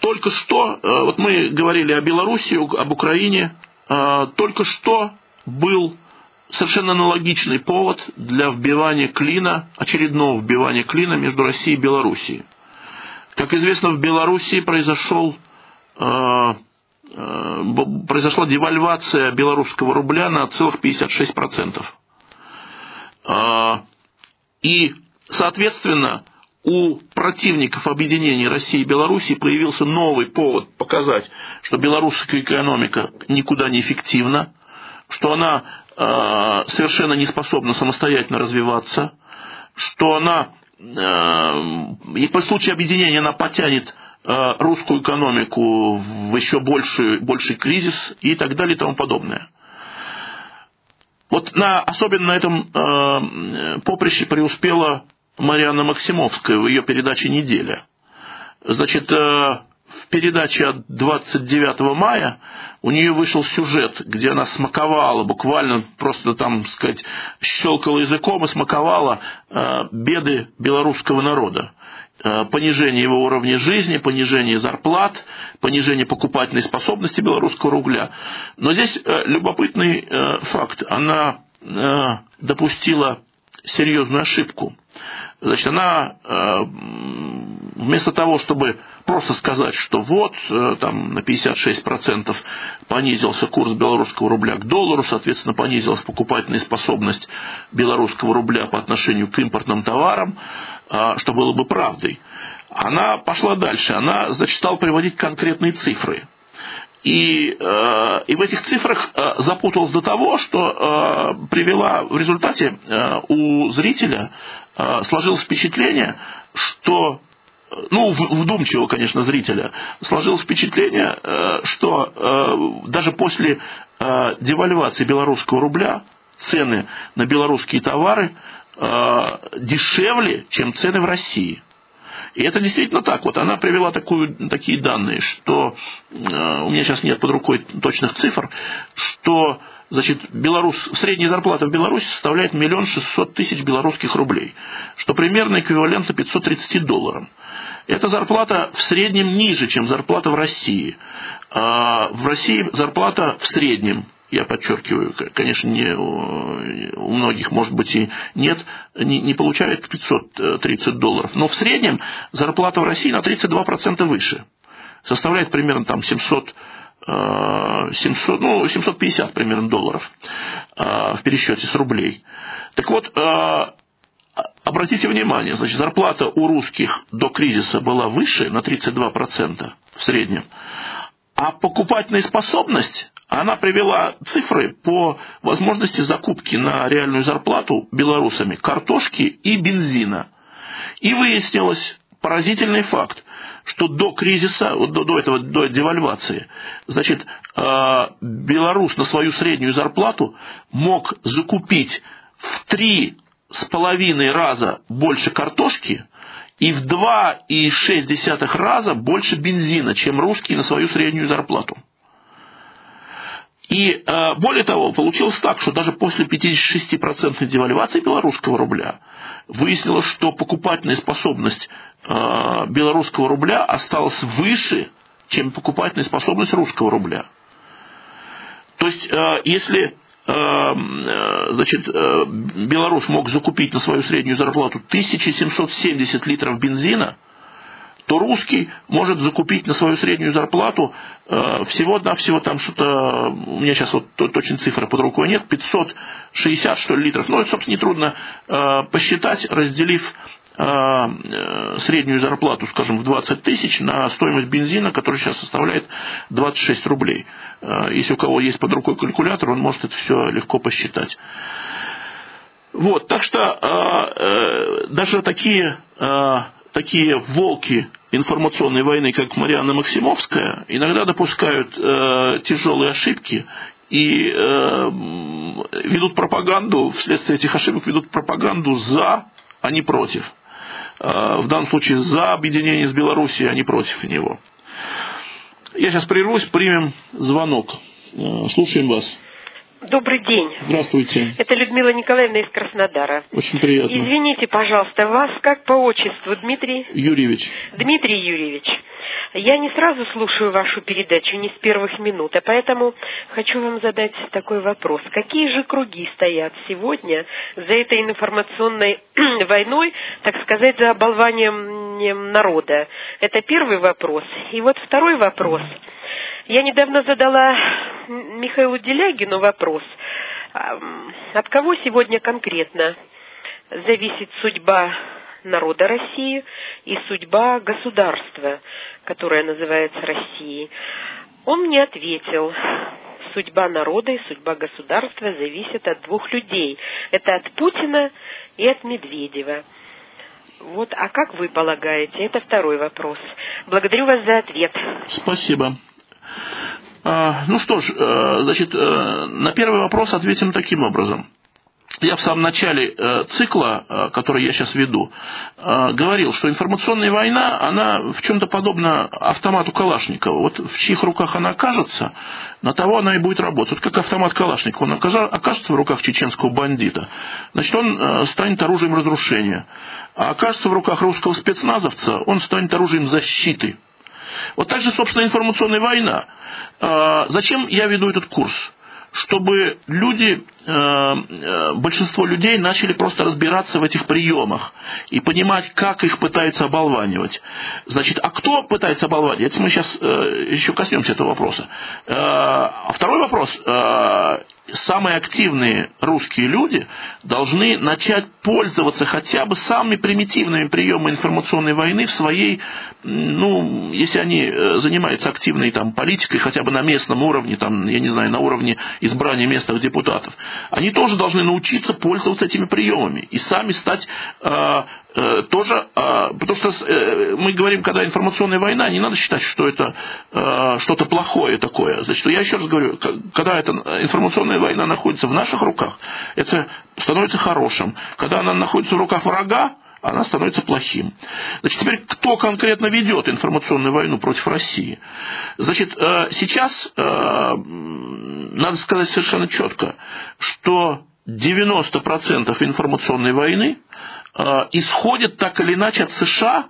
[0.00, 3.54] Только что, вот мы говорили о Белоруссии, об Украине,
[3.88, 5.12] только что
[5.46, 5.96] был
[6.50, 12.44] совершенно аналогичный повод для вбивания клина, очередного вбивания клина между Россией и Белоруссией.
[13.34, 15.34] Как известно, в Белоруссии произошел,
[15.96, 16.54] э,
[17.14, 17.64] э,
[18.06, 21.82] произошла девальвация белорусского рубля на целых 56%.
[23.24, 23.80] Э,
[24.60, 24.94] и,
[25.30, 26.24] соответственно,
[26.64, 31.28] у противников объединения России и Белоруссии появился новый повод показать,
[31.62, 34.52] что белорусская экономика никуда не эффективна,
[35.12, 35.62] что она
[35.96, 39.12] э, совершенно не способна самостоятельно развиваться,
[39.74, 40.48] что она
[40.78, 43.94] э, и по случаю объединения она потянет
[44.24, 49.48] э, русскую экономику в еще больший, больший кризис и так далее и тому подобное.
[51.30, 55.04] Вот на, особенно на этом э, поприще преуспела
[55.38, 57.86] Марианна Максимовская в ее передаче «Неделя».
[58.64, 59.60] Значит, э,
[60.12, 62.38] передаче от 29 мая
[62.82, 67.02] у нее вышел сюжет, где она смаковала, буквально просто там, сказать,
[67.40, 71.72] щелкала языком и смаковала э, беды белорусского народа.
[72.22, 75.24] Э, понижение его уровня жизни, понижение зарплат,
[75.60, 78.10] понижение покупательной способности белорусского рубля.
[78.58, 80.06] Но здесь э, любопытный
[80.42, 80.84] факт.
[80.88, 81.44] Она
[82.40, 83.20] допустила
[83.64, 84.74] серьезную ошибку.
[85.40, 86.16] Значит, она
[87.76, 92.34] вместо того, чтобы просто сказать, что вот э, там на 56%
[92.88, 97.28] понизился курс белорусского рубля к доллару, соответственно, понизилась покупательная способность
[97.72, 100.36] белорусского рубля по отношению к импортным товарам,
[100.90, 102.20] э, что было бы правдой.
[102.70, 106.26] Она пошла дальше, она, значит, стала приводить конкретные цифры.
[107.02, 112.78] И, э, и в этих цифрах э, запуталась до того, что привела в результате
[113.28, 114.30] у зрителя
[115.02, 116.16] сложилось впечатление,
[116.54, 117.20] что
[117.90, 123.58] ну, вдумчивого, конечно, зрителя, сложилось впечатление, э, что э, даже после
[123.98, 126.02] э, девальвации белорусского рубля
[126.38, 128.34] цены на белорусские товары
[129.58, 131.62] дешевле, чем цены в России.
[132.34, 133.22] И это действительно так.
[133.22, 135.76] Вот она привела такую, такие данные, что
[136.10, 138.48] у меня сейчас нет под рукой точных цифр,
[138.94, 139.60] что
[139.92, 144.54] значит, Беларусь, средняя зарплата в Беларуси составляет миллион шестьсот тысяч белорусских рублей,
[144.96, 147.28] что примерно эквивалентно 530 долларам.
[147.86, 150.96] Эта зарплата в среднем ниже, чем зарплата в России.
[151.50, 158.08] А в России зарплата в среднем я подчеркиваю, конечно, не, у многих, может быть, и
[158.34, 158.64] нет,
[158.94, 161.32] не, не получает 530 долларов.
[161.34, 162.00] Но в среднем
[162.32, 164.46] зарплата в России на 32% выше.
[165.04, 166.54] Составляет примерно там 700
[167.04, 170.10] 700, ну, 750 примерно долларов
[170.76, 172.22] в пересчете с рублей.
[172.74, 173.12] Так вот,
[174.64, 180.44] обратите внимание, значит, зарплата у русских до кризиса была выше на 32% в среднем,
[181.34, 189.56] а покупательная способность, она привела цифры по возможности закупки на реальную зарплату белорусами картошки и
[189.56, 190.28] бензина.
[191.00, 193.24] И выяснилось поразительный факт,
[193.64, 196.48] что до кризиса, до, до этого, до девальвации,
[196.86, 197.24] значит,
[197.56, 200.34] э, Беларусь на свою среднюю зарплату
[200.70, 202.02] мог закупить
[202.36, 203.18] в три
[203.50, 206.04] с половиной раза больше картошки
[206.58, 211.76] и в два и шесть десятых раза больше бензина, чем русские на свою среднюю зарплату.
[213.72, 219.00] И э, более того, получилось так, что даже после 56% девальвации белорусского рубля
[219.48, 221.70] выяснилось, что покупательная способность
[222.04, 224.90] э, белорусского рубля осталась выше,
[225.28, 227.24] чем покупательная способность русского рубля.
[228.76, 237.16] То есть, э, если значит, Беларусь мог закупить на свою среднюю зарплату 1770 литров бензина–
[238.06, 240.92] то русский может закупить на свою среднюю зарплату
[241.26, 246.96] э, всего-навсего там что-то, у меня сейчас вот точно цифры под рукой нет, 560 что
[246.96, 247.28] ли литров.
[247.28, 248.14] Ну, это, собственно, нетрудно
[248.48, 250.14] э, посчитать, разделив
[250.56, 255.86] э, среднюю зарплату, скажем, в 20 тысяч на стоимость бензина, которая сейчас составляет
[256.30, 257.26] 26 рублей.
[257.92, 261.16] Если у кого есть под рукой калькулятор, он может это все легко посчитать.
[262.72, 266.38] Вот, так что э, даже такие э,
[266.72, 273.46] такие волки информационной войны, как Марианна Максимовская, иногда допускают э, тяжелые ошибки
[273.88, 274.90] и э,
[275.84, 279.26] ведут пропаганду, вследствие этих ошибок ведут пропаганду за,
[279.60, 280.30] а не против.
[280.98, 284.38] Э, в данном случае за объединение с Белоруссией, а не против него.
[285.74, 287.70] Я сейчас прервусь, примем звонок.
[288.14, 289.18] Э, слушаем вас.
[289.90, 290.48] Добрый день.
[290.68, 291.34] Здравствуйте.
[291.38, 293.24] Это Людмила Николаевна из Краснодара.
[293.32, 293.96] Очень приятно.
[293.96, 296.86] Извините, пожалуйста, вас как по отчеству, Дмитрий?
[296.92, 297.50] Юрьевич.
[297.76, 298.64] Дмитрий Юрьевич.
[299.34, 302.94] Я не сразу слушаю вашу передачу, не с первых минут, а поэтому
[303.30, 305.00] хочу вам задать такой вопрос.
[305.10, 307.26] Какие же круги стоят сегодня
[307.56, 309.00] за этой информационной
[309.48, 312.86] войной, так сказать, за оболванием народа?
[313.20, 314.22] Это первый вопрос.
[314.52, 315.62] И вот второй вопрос.
[316.46, 317.56] Я недавно задала
[318.08, 319.82] Михаилу Делягину вопрос.
[321.34, 322.94] От кого сегодня конкретно
[323.70, 324.94] зависит судьба
[325.44, 326.44] народа России
[326.84, 328.60] и судьба государства,
[329.04, 330.70] которое называется Россией?
[331.44, 332.52] Он мне ответил,
[333.34, 336.78] судьба народа и судьба государства зависит от двух людей.
[337.10, 338.10] Это от Путина
[338.56, 339.62] и от Медведева.
[340.60, 342.18] Вот, а как вы полагаете?
[342.18, 343.18] Это второй вопрос.
[343.66, 344.72] Благодарю вас за ответ.
[345.08, 345.72] Спасибо.
[347.04, 351.26] А, ну что ж, э, значит, э, на первый вопрос ответим таким образом.
[352.00, 355.12] Я в самом начале э, цикла, который я сейчас веду,
[355.58, 360.38] говорил, что информационная война, она в чем-то подобна автомату Калашникова.
[360.38, 362.12] Вот в чьих руках она окажется,
[362.62, 363.74] на того она и будет работать.
[363.74, 367.08] Вот как автомат Калашникова, он окажется в руках чеченского бандита,
[367.52, 369.66] значит, он станет оружием разрушения.
[370.16, 373.76] А окажется в руках русского спецназовца, он станет оружием защиты.
[374.56, 376.26] Вот так же, собственно, информационная война.
[376.80, 378.52] А, зачем я веду этот курс?
[379.12, 384.72] Чтобы люди, а, а, большинство людей начали просто разбираться в этих приемах
[385.10, 387.42] и понимать, как их пытаются оболванивать.
[387.86, 389.52] Значит, а кто пытается оболванивать?
[389.52, 391.68] Это мы сейчас э, еще коснемся этого вопроса.
[392.06, 393.60] А второй вопрос
[394.72, 396.86] самые активные русские люди
[397.22, 402.60] должны начать пользоваться хотя бы самыми примитивными приемами информационной войны в своей,
[403.02, 408.00] ну, если они э, занимаются активной там, политикой хотя бы на местном уровне, там, я
[408.00, 410.34] не знаю, на уровне избрания местных депутатов,
[410.70, 414.08] они тоже должны научиться пользоваться этими приемами и сами стать
[414.40, 414.82] э,
[415.14, 416.72] э, тоже, потому что
[417.36, 419.94] мы говорим, когда информационная война, не надо считать, что это
[420.78, 422.02] что-то плохое такое.
[422.02, 422.98] Значит, я еще раз говорю,
[423.34, 425.98] когда эта информационная война находится в наших руках,
[426.36, 427.94] это становится хорошим.
[428.16, 431.12] Когда она находится в руках врага, она становится плохим.
[431.60, 434.98] Значит, теперь кто конкретно ведет информационную войну против России?
[435.58, 439.94] Значит, сейчас надо сказать совершенно четко,
[440.38, 443.78] что 90% информационной войны
[444.34, 444.42] э,
[444.72, 446.66] исходят так или иначе от США,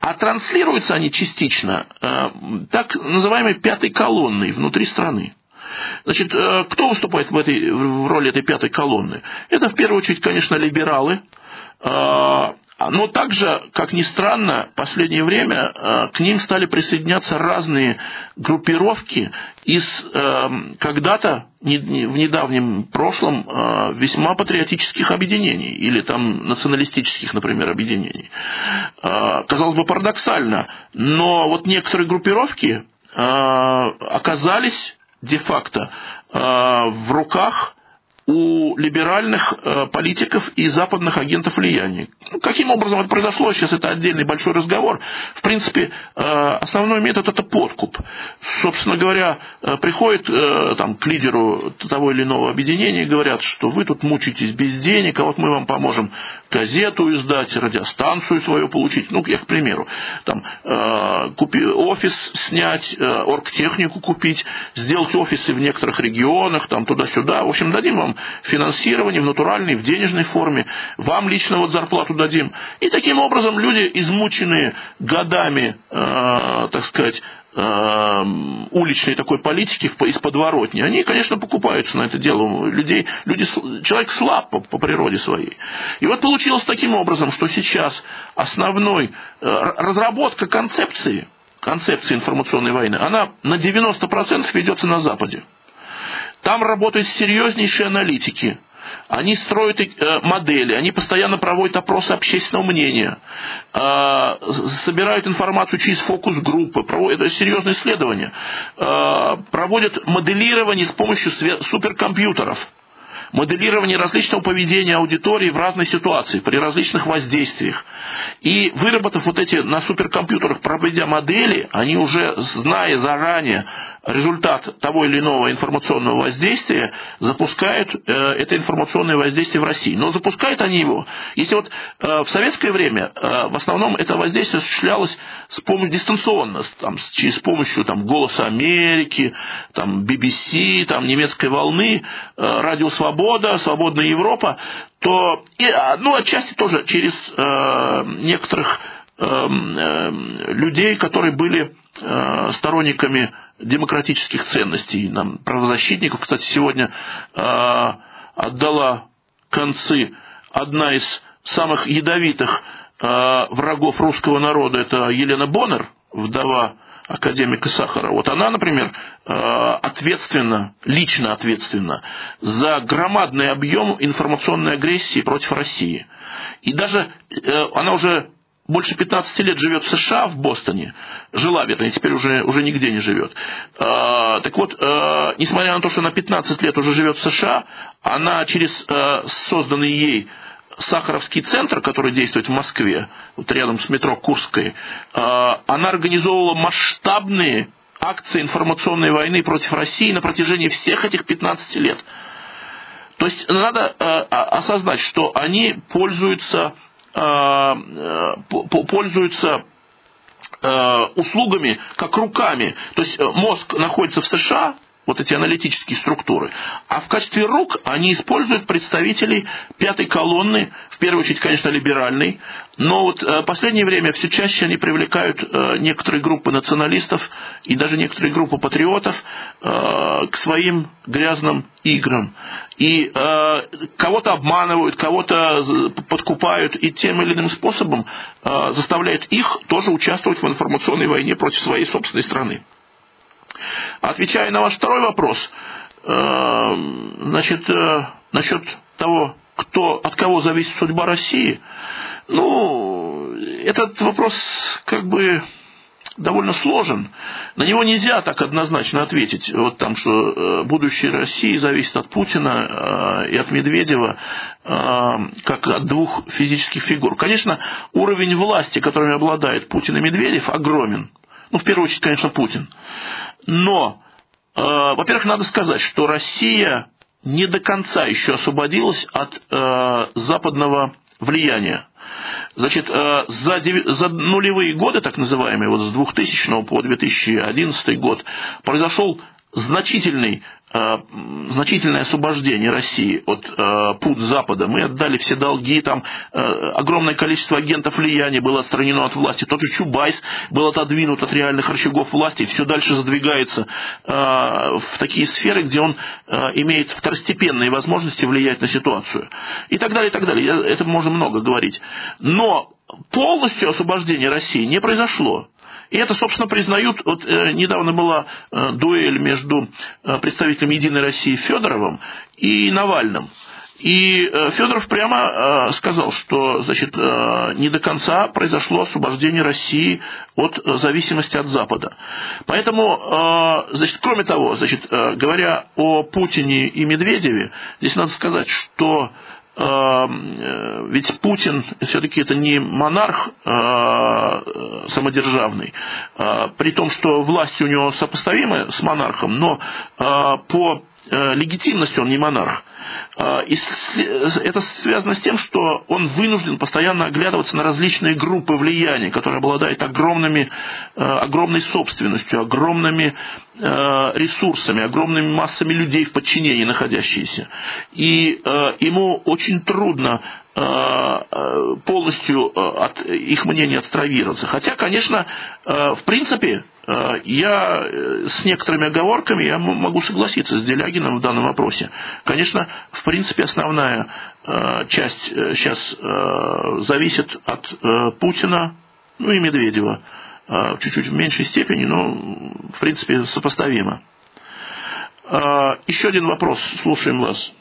[0.00, 2.30] а транслируются они частично э,
[2.70, 5.34] так называемой пятой колонной внутри страны.
[6.04, 9.22] Значит, э, кто выступает в, этой, в роли этой пятой колонны?
[9.48, 11.20] Это в первую очередь, конечно, либералы,
[11.80, 12.52] э,
[12.90, 17.98] но также, как ни странно, в последнее время э, к ним стали присоединяться разные
[18.36, 19.30] группировки
[19.64, 20.50] из э,
[20.80, 28.30] когда-то в недавнем прошлом э, весьма патриотических объединений или там националистических, например, объединений.
[29.00, 32.82] Казалось бы, парадоксально, но вот некоторые группировки
[33.14, 35.88] оказались де-факто
[36.32, 37.73] в руках
[38.26, 42.08] у либеральных э, политиков и западных агентов влияния.
[42.32, 45.00] Ну, каким образом это произошло, сейчас это отдельный большой разговор.
[45.34, 47.98] В принципе, э, основной метод– это подкуп.
[48.62, 50.24] Собственно говоря, э, приходит
[50.78, 55.20] там, к лидеру того или иного объединения и говорят, что вы тут мучаетесь без денег,
[55.20, 56.10] а вот мы вам поможем
[56.50, 59.10] газету издать, радиостанцию свою получить.
[59.10, 59.86] Ну, я к примеру,
[60.24, 60.42] там,
[61.36, 64.44] купи, офис снять, оргтехнику купить,
[64.74, 67.44] сделать офисы в некоторых регионах, там, туда-сюда.
[67.44, 72.52] В общем, дадим вам финансирование в натуральной, в денежной форме, вам лично вот зарплату дадим.
[72.80, 77.22] И таким образом люди, измученные годами, э, так сказать,
[77.54, 78.24] э,
[78.70, 82.66] уличной такой политики из подворотни, они, конечно, покупаются на это дело.
[82.66, 83.44] Людей, люди,
[83.82, 85.56] человек слаб по, по природе своей.
[86.00, 88.02] И вот получилось таким образом, что сейчас
[88.34, 89.10] основной
[89.40, 91.28] э, разработка концепции,
[91.60, 95.42] концепции информационной войны, она на 90% ведется на Западе.
[96.44, 98.58] Там работают серьезнейшие аналитики.
[99.08, 103.16] Они строят э, модели, они постоянно проводят опросы общественного мнения,
[103.72, 104.36] э,
[104.84, 108.30] собирают информацию через фокус-группы, проводят серьезные исследования,
[108.76, 111.32] э, проводят моделирование с помощью
[111.62, 112.58] суперкомпьютеров–
[113.34, 117.84] моделирование различного поведения аудитории в разной ситуации, при различных воздействиях.
[118.40, 123.66] И выработав вот эти на суперкомпьютерах, проведя модели, они уже, зная заранее
[124.06, 129.96] результат того или иного информационного воздействия, запускают э, это информационное воздействие в России.
[129.96, 131.06] Но запускают они его.
[131.36, 135.16] Если вот э, в советское время э, в основном это воздействие осуществлялось
[135.48, 139.34] с помощью дистанционно, там, через помощью там, «Голоса Америки»,
[139.72, 142.02] там, BBC, там, немецкой волны,
[142.36, 144.58] э, «Радио Свобода», «Свободная Европа»,
[145.00, 148.80] то, и, а, ну, отчасти тоже через э, некоторых
[149.18, 150.10] э, э,
[150.54, 156.20] людей, которые были э, сторонниками демократических ценностей, нам, правозащитников.
[156.20, 156.90] Кстати, сегодня
[157.34, 157.92] э,
[158.34, 159.08] отдала
[159.50, 160.14] концы
[160.52, 162.62] одна из самых ядовитых
[163.00, 166.74] э, врагов русского народа, это Елена Боннер, вдова
[167.06, 168.10] академика Сахара.
[168.10, 168.92] Вот она, например,
[169.26, 169.32] э,
[169.82, 172.02] ответственна, лично ответственна
[172.40, 176.06] за громадный объем информационной агрессии против России.
[176.62, 178.30] И даже э, она уже
[178.66, 180.94] больше 15 лет живет в США, в Бостоне,
[181.32, 183.32] жила, вернее, теперь уже, уже нигде не живет.
[183.78, 184.72] Э, так вот,
[185.38, 187.64] несмотря на то, что она 15 лет уже живет в США,
[188.02, 188.86] она через
[189.48, 190.28] созданный ей
[190.78, 197.68] Сахаровский центр, который действует в Москве, вот рядом с метро Курской, э, она организовывала масштабные
[198.00, 202.04] акции информационной войны против России на протяжении всех этих 15 лет.
[203.18, 206.93] То есть надо э, осознать, что они пользуются, э,
[208.88, 209.64] пользуются
[211.16, 212.74] услугами как руками.
[212.94, 214.74] То есть мозг находится в США,
[215.06, 216.50] вот эти аналитические структуры.
[216.88, 219.46] А в качестве рук они используют представителей
[219.78, 222.40] пятой колонны, в первую очередь, конечно, либеральной,
[222.76, 227.30] но вот э, в последнее время все чаще они привлекают э, некоторые группы националистов
[227.62, 229.22] и даже некоторые группы патриотов
[229.62, 232.34] э, к своим грязным играм.
[232.78, 233.12] И
[233.98, 235.62] кого-то обманывают, кого-то
[236.08, 238.06] подкупают и тем или иным способом
[238.42, 242.62] заставляют их тоже участвовать в информационной войне против своей собственной страны.
[244.00, 245.50] Отвечая на ваш второй вопрос,
[246.04, 246.74] э,
[247.20, 248.62] значит, э, насчет
[248.96, 251.60] того, кто, от кого зависит судьба России,
[252.28, 253.34] ну,
[253.64, 254.34] этот вопрос
[254.84, 255.42] как бы
[256.16, 257.08] довольно сложен.
[257.56, 259.52] На него нельзя так однозначно ответить.
[259.52, 264.16] Вот там, что будущее России зависит от Путина и от Медведева,
[264.62, 267.16] как от двух физических фигур.
[267.16, 267.58] Конечно,
[267.92, 271.10] уровень власти, которыми обладает Путин и Медведев, огромен.
[271.50, 272.68] Ну, в первую очередь, конечно, Путин.
[273.46, 274.02] Но,
[274.54, 276.88] во-первых, надо сказать, что Россия
[277.24, 279.40] не до конца еще освободилась от
[280.14, 281.88] западного влияния.
[282.54, 283.62] Значит, э, за,
[283.94, 288.24] за нулевые годы, так называемые, вот с 2000 по 2011 год,
[288.62, 289.20] произошел
[289.52, 290.63] значительный Э,
[291.50, 294.66] значительное освобождение России от э, пут Запада.
[294.66, 296.02] Мы отдали все долги, там
[296.32, 296.38] э,
[296.74, 299.44] огромное количество агентов влияния было отстранено от власти.
[299.44, 300.20] Тот же Чубайс
[300.50, 303.66] был отодвинут от реальных рычагов власти все дальше задвигается
[304.04, 305.96] э, в такие сферы, где он
[306.26, 309.28] э, имеет второстепенные возможности влиять на ситуацию.
[309.68, 310.64] И так далее, и так далее.
[310.66, 311.80] Это можно много говорить.
[312.18, 312.72] Но
[313.10, 315.48] полностью освобождение России не произошло.
[315.94, 319.68] И это, собственно, признают, вот э, недавно была э, дуэль между
[320.02, 322.00] э, представителем «Единой России» Федоровым
[322.36, 323.30] и Навальным.
[323.78, 330.00] И Федоров прямо сказал, что значит, не до конца произошло освобождение России
[330.36, 331.96] от зависимости от Запада.
[332.46, 339.10] Поэтому, значит, кроме того, значит, говоря о Путине и Медведеве, здесь надо сказать, что
[339.56, 345.72] ведь Путин все-таки это не монарх э, самодержавный,
[346.18, 349.60] э, при том, что власть у него сопоставима с монархом, но
[349.96, 352.64] по легитимности он не монарх.
[353.16, 353.56] А, и
[354.42, 359.82] это связано с тем, что он вынужден постоянно оглядываться на различные группы влияния, которые обладают
[359.82, 360.50] огромными,
[360.96, 363.14] а, огромной собственностью, огромными
[363.60, 367.48] а, ресурсами, огромными массами людей в подчинении находящиеся.
[367.92, 368.40] И
[368.80, 370.20] ему очень трудно
[371.84, 374.46] полностью от их мнения отстравироваться.
[374.46, 375.26] Хотя, конечно,
[375.64, 376.73] в принципе, Э,
[377.24, 381.90] я э, с некоторыми оговорками я могу согласиться с Делягином в данном вопросе.
[382.24, 384.06] Конечно, в принципе, основная
[384.44, 385.96] э, часть сейчас
[386.86, 388.74] зависит от Путина,
[389.18, 390.00] ну и Медведева,
[390.80, 392.12] чуть-чуть в меньшей степени, но
[392.74, 394.02] в принципе сопоставимо.
[395.86, 397.52] Еще один вопрос, слушаем вас.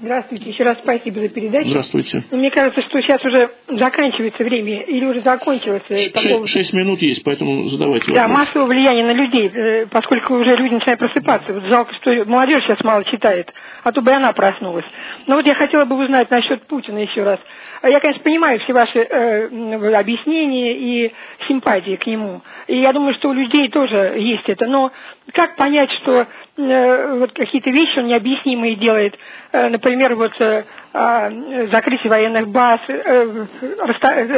[0.00, 1.68] Здравствуйте, еще раз спасибо за передачу.
[1.68, 2.24] Здравствуйте.
[2.30, 5.82] Ну, мне кажется, что сейчас уже заканчивается время, или уже закончилось.
[5.88, 8.26] Шесть, шесть минут есть, поэтому задавайте вопрос.
[8.26, 11.52] Да, массовое влияние на людей, э, поскольку уже люди начинают просыпаться.
[11.52, 14.84] Вот жалко, что молодежь сейчас мало читает, а то бы она проснулась.
[15.26, 17.38] Но вот я хотела бы узнать насчет Путина еще раз.
[17.82, 21.12] Я, конечно, понимаю все ваши э, объяснения и
[21.48, 22.42] симпатии к нему.
[22.66, 24.66] И я думаю, что у людей тоже есть это.
[24.66, 24.92] Но
[25.32, 26.26] как понять, что э,
[26.56, 29.16] вот какие-то вещи он необъяснимые делает?
[29.52, 33.46] Э, например, вот э, э, закрытие военных баз, э,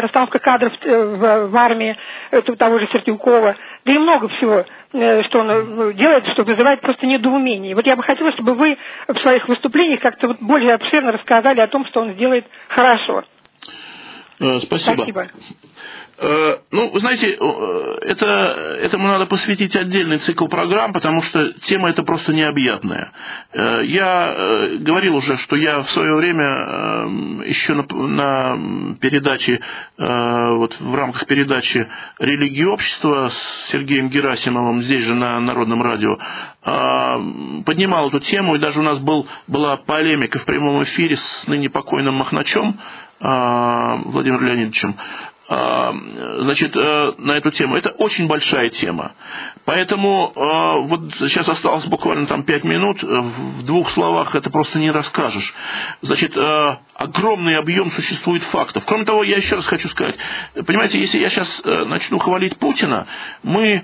[0.01, 1.97] расстановка кадров э, в, армии
[2.31, 3.57] э, того же Сертюкова.
[3.85, 7.75] Да и много всего, э, что он э, делает, что вызывает просто недоумение.
[7.75, 8.77] Вот я бы хотела, чтобы вы
[9.09, 13.25] в своих выступлениях как-то вот более обширно рассказали о том, что он сделает хорошо.
[14.39, 15.03] Э, спасибо.
[15.03, 15.29] Спасибо.
[16.19, 21.91] Э, ну, вы знаете, э, это, этому надо посвятить отдельный цикл программ, потому что тема
[21.91, 23.13] эта просто необъятная.
[23.55, 29.61] Я говорил уже, что я в свое время еще на, на передаче,
[29.97, 31.87] вот в рамках передачи
[32.19, 36.19] «Религии общества» с Сергеем Герасимовым здесь же на Народном радио
[37.65, 41.71] поднимал эту тему, и даже у нас был, была полемика в прямом эфире с ныне
[41.71, 42.79] покойным Махначем,
[43.21, 47.77] Владимиром Леонидовичем, а, значит, э, на эту тему.
[47.77, 49.13] Это очень большая тема.
[49.65, 54.91] Поэтому э, вот сейчас осталось буквально там пять минут, в двух словах это просто не
[54.91, 55.55] расскажешь.
[56.01, 58.85] Значит, э, огромный объем существует фактов.
[58.87, 60.17] Кроме того, я еще раз хочу сказать,
[60.67, 63.07] понимаете, если я сейчас начну хвалить Путина,
[63.43, 63.83] мы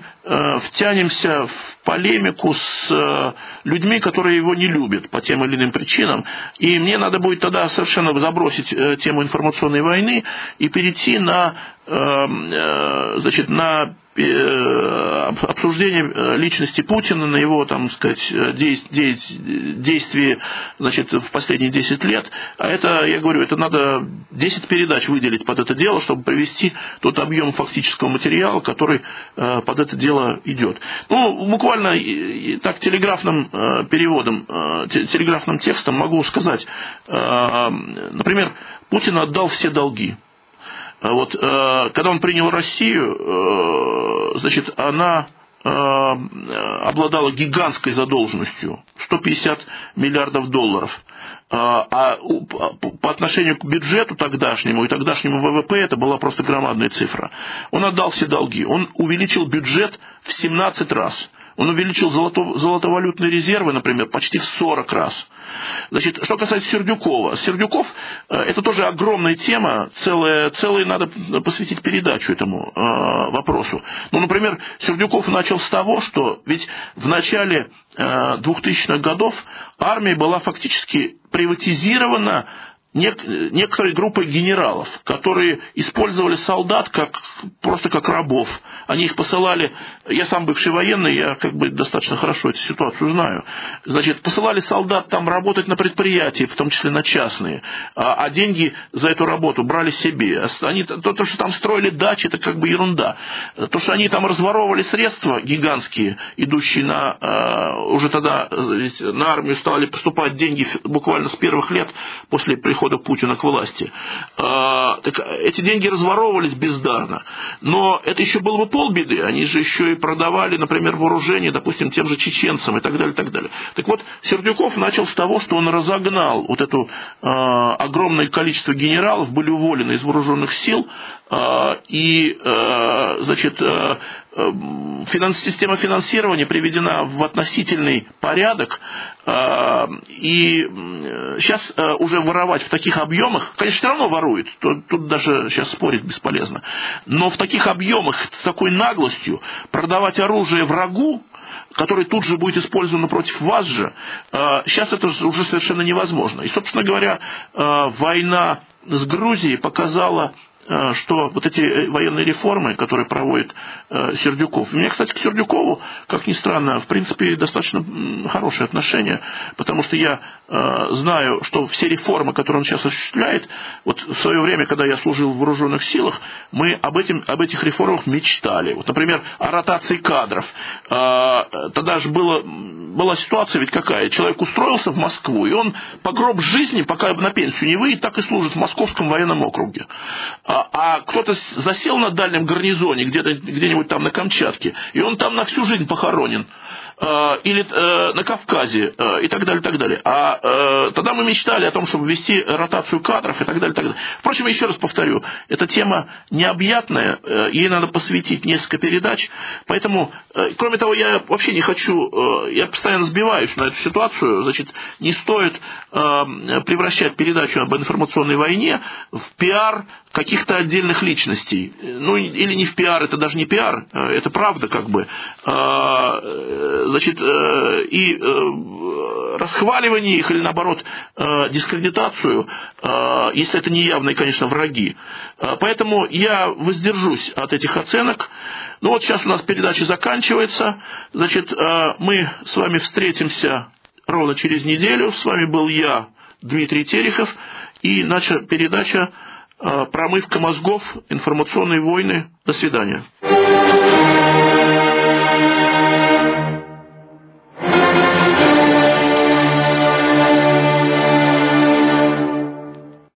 [0.63, 3.35] втянемся в полемику с
[3.65, 6.25] людьми, которые его не любят по тем или иным причинам,
[6.57, 8.69] и мне надо будет тогда совершенно забросить
[9.01, 10.23] тему информационной войны
[10.57, 11.52] и перейти на
[11.85, 18.25] Эм, э, значит, на э, обсуждение э, личности Путина, на его, там, сказать,
[18.55, 20.39] действия
[20.79, 22.31] значит, в последние 10 лет.
[22.57, 27.19] А это, я говорю, это надо 10 передач выделить под это дело, чтобы привести тот
[27.19, 29.01] объем фактического материала, который
[29.35, 30.77] под это дело идет.
[31.09, 31.99] Ну, буквально
[32.61, 33.49] так телеграфным
[33.89, 34.45] переводом,
[34.87, 36.65] телеграфным текстом могу сказать,
[37.07, 38.53] например,
[38.89, 40.15] Путин отдал все долги.
[41.03, 45.27] А вот, э, когда он принял Россию, э, значит, она
[45.61, 49.59] э, обладала гигантской задолженностью, что 150
[49.97, 51.03] миллиардов долларов.
[51.49, 52.17] А
[53.01, 57.29] по отношению к бюджету тогдашнему и тогдашнему ВВП это была просто громадная цифра.
[57.69, 61.29] Он отдал все долги, он увеличил бюджет в 17 раз.
[61.55, 65.27] Он увеличил золото, золотовалютные резервы, например, почти в 40 раз.
[65.91, 67.37] Значит, что касается Сердюкова.
[67.37, 67.87] Сердюков
[68.29, 71.07] э,– это тоже огромная тема, целая, целая надо
[71.41, 73.81] посвятить передачу этому э, вопросу.
[74.11, 78.03] Ну, например, Сердюков начал с того, что ведь в начале э,
[78.37, 79.35] 2000-х годов
[79.77, 82.47] армия была фактически приватизирована
[82.93, 87.19] некоторой группой генералов, которые использовали солдат как,
[87.61, 88.47] просто как рабов.
[88.87, 89.71] Они их посылали,
[90.07, 93.43] я сам бывший военный, я как бы достаточно хорошо эту ситуацию знаю.
[93.85, 97.63] Значит, посылали солдат там работать на предприятии, в том числе на частные,
[97.95, 100.45] а, а деньги за эту работу брали себе.
[100.61, 103.17] Они, то, то, что там строили дачи, это как бы ерунда.
[103.71, 109.87] То, что они там разворовывали средства гигантские, идущие на, а, уже тогда на армию стали
[109.87, 111.89] поступать деньги буквально с первых лет
[112.29, 113.91] после прихода прихода Путина к власти.
[114.37, 117.23] А, так эти деньги разворовывались бездарно.
[117.61, 119.21] Но это еще было бы полбеды.
[119.21, 123.31] Они же еще и продавали, например, вооружение, допустим, тем же чеченцам и так далее, так
[123.31, 123.49] далее.
[123.75, 126.77] Так вот, Сердюков начал с того, что он разогнал вот это
[127.21, 130.87] а, огромное количество генералов, были уволены из вооруженных сил,
[131.29, 132.37] а, и,
[133.21, 133.59] значит,
[134.35, 138.79] а, система финансирования приведена в относительный порядок,
[139.25, 140.67] и
[141.39, 146.61] сейчас уже воровать в таких объемах, конечно, все равно воруют, тут даже сейчас спорить бесполезно,
[147.05, 151.23] но в таких объемах, с такой наглостью продавать оружие врагу,
[151.73, 153.93] который тут же будет использован против вас же,
[154.65, 156.41] сейчас это уже совершенно невозможно.
[156.41, 157.19] И, собственно говоря,
[157.53, 160.52] война с Грузией показала Э,
[160.93, 163.53] что вот эти э, военные реформы, которые проводит
[163.89, 167.83] э, Сердюков, у меня, кстати, к Сердюкову, как ни странно, в принципе, достаточно
[168.29, 169.19] хорошие отношения,
[169.57, 170.19] потому что я
[170.89, 173.47] знаю, что все реформы, которые он сейчас осуществляет,
[173.85, 177.63] вот в свое время, когда я служил в вооруженных силах, мы об, этим, об этих
[177.63, 178.73] реформах мечтали.
[178.73, 180.45] Вот, например, о ротации кадров.
[180.89, 184.09] Тогда же было, была ситуация ведь какая?
[184.09, 188.17] Человек устроился в Москву, и он по гроб жизни, пока на пенсию не выйдет, так
[188.17, 189.87] и служит в Московском военном округе
[190.53, 195.35] а, а кто-то засел на дальнем гарнизоне, где-то, где-нибудь там на Камчатке, и он там
[195.35, 196.45] на всю жизнь похоронен.
[196.97, 199.99] Э, или э, на Кавказе э, и так далее, и так далее.
[200.03, 203.85] А тогда мы мечтали о том, чтобы ввести ротацию кадров и так далее, и так
[203.85, 203.95] далее.
[204.19, 207.19] Впрочем, еще раз повторю, эта тема необъятная,
[207.51, 209.29] ей надо посвятить несколько передач,
[209.67, 210.11] поэтому,
[210.57, 214.67] кроме того, я вообще не хочу, я постоянно сбиваюсь на эту ситуацию, значит,
[214.99, 215.59] не стоит
[215.91, 218.81] превращать передачу об информационной войне
[219.11, 221.73] в пиар каких-то отдельных личностей.
[221.81, 225.07] Ну, или не в пиар, это даже не пиар, это правда как бы
[226.85, 230.83] значит, э, и э, расхваливание их или, наоборот,
[231.15, 232.47] э, дискредитацию,
[233.33, 234.95] если это не явные, конечно, враги.
[235.59, 238.29] Поэтому я воздержусь от этих оценок.
[238.81, 240.81] Ну вот сейчас у нас передача заканчивается.
[241.13, 241.51] Значит,
[241.99, 243.67] мы с вами встретимся
[244.05, 245.11] ровно через неделю.
[245.11, 246.07] С вами был я,
[246.41, 247.33] Дмитрий Терехов,
[247.81, 249.11] и наша передача
[249.57, 250.83] «Промывка мозгов.
[251.09, 252.29] Информационные войны».
[252.45, 253.03] До свидания.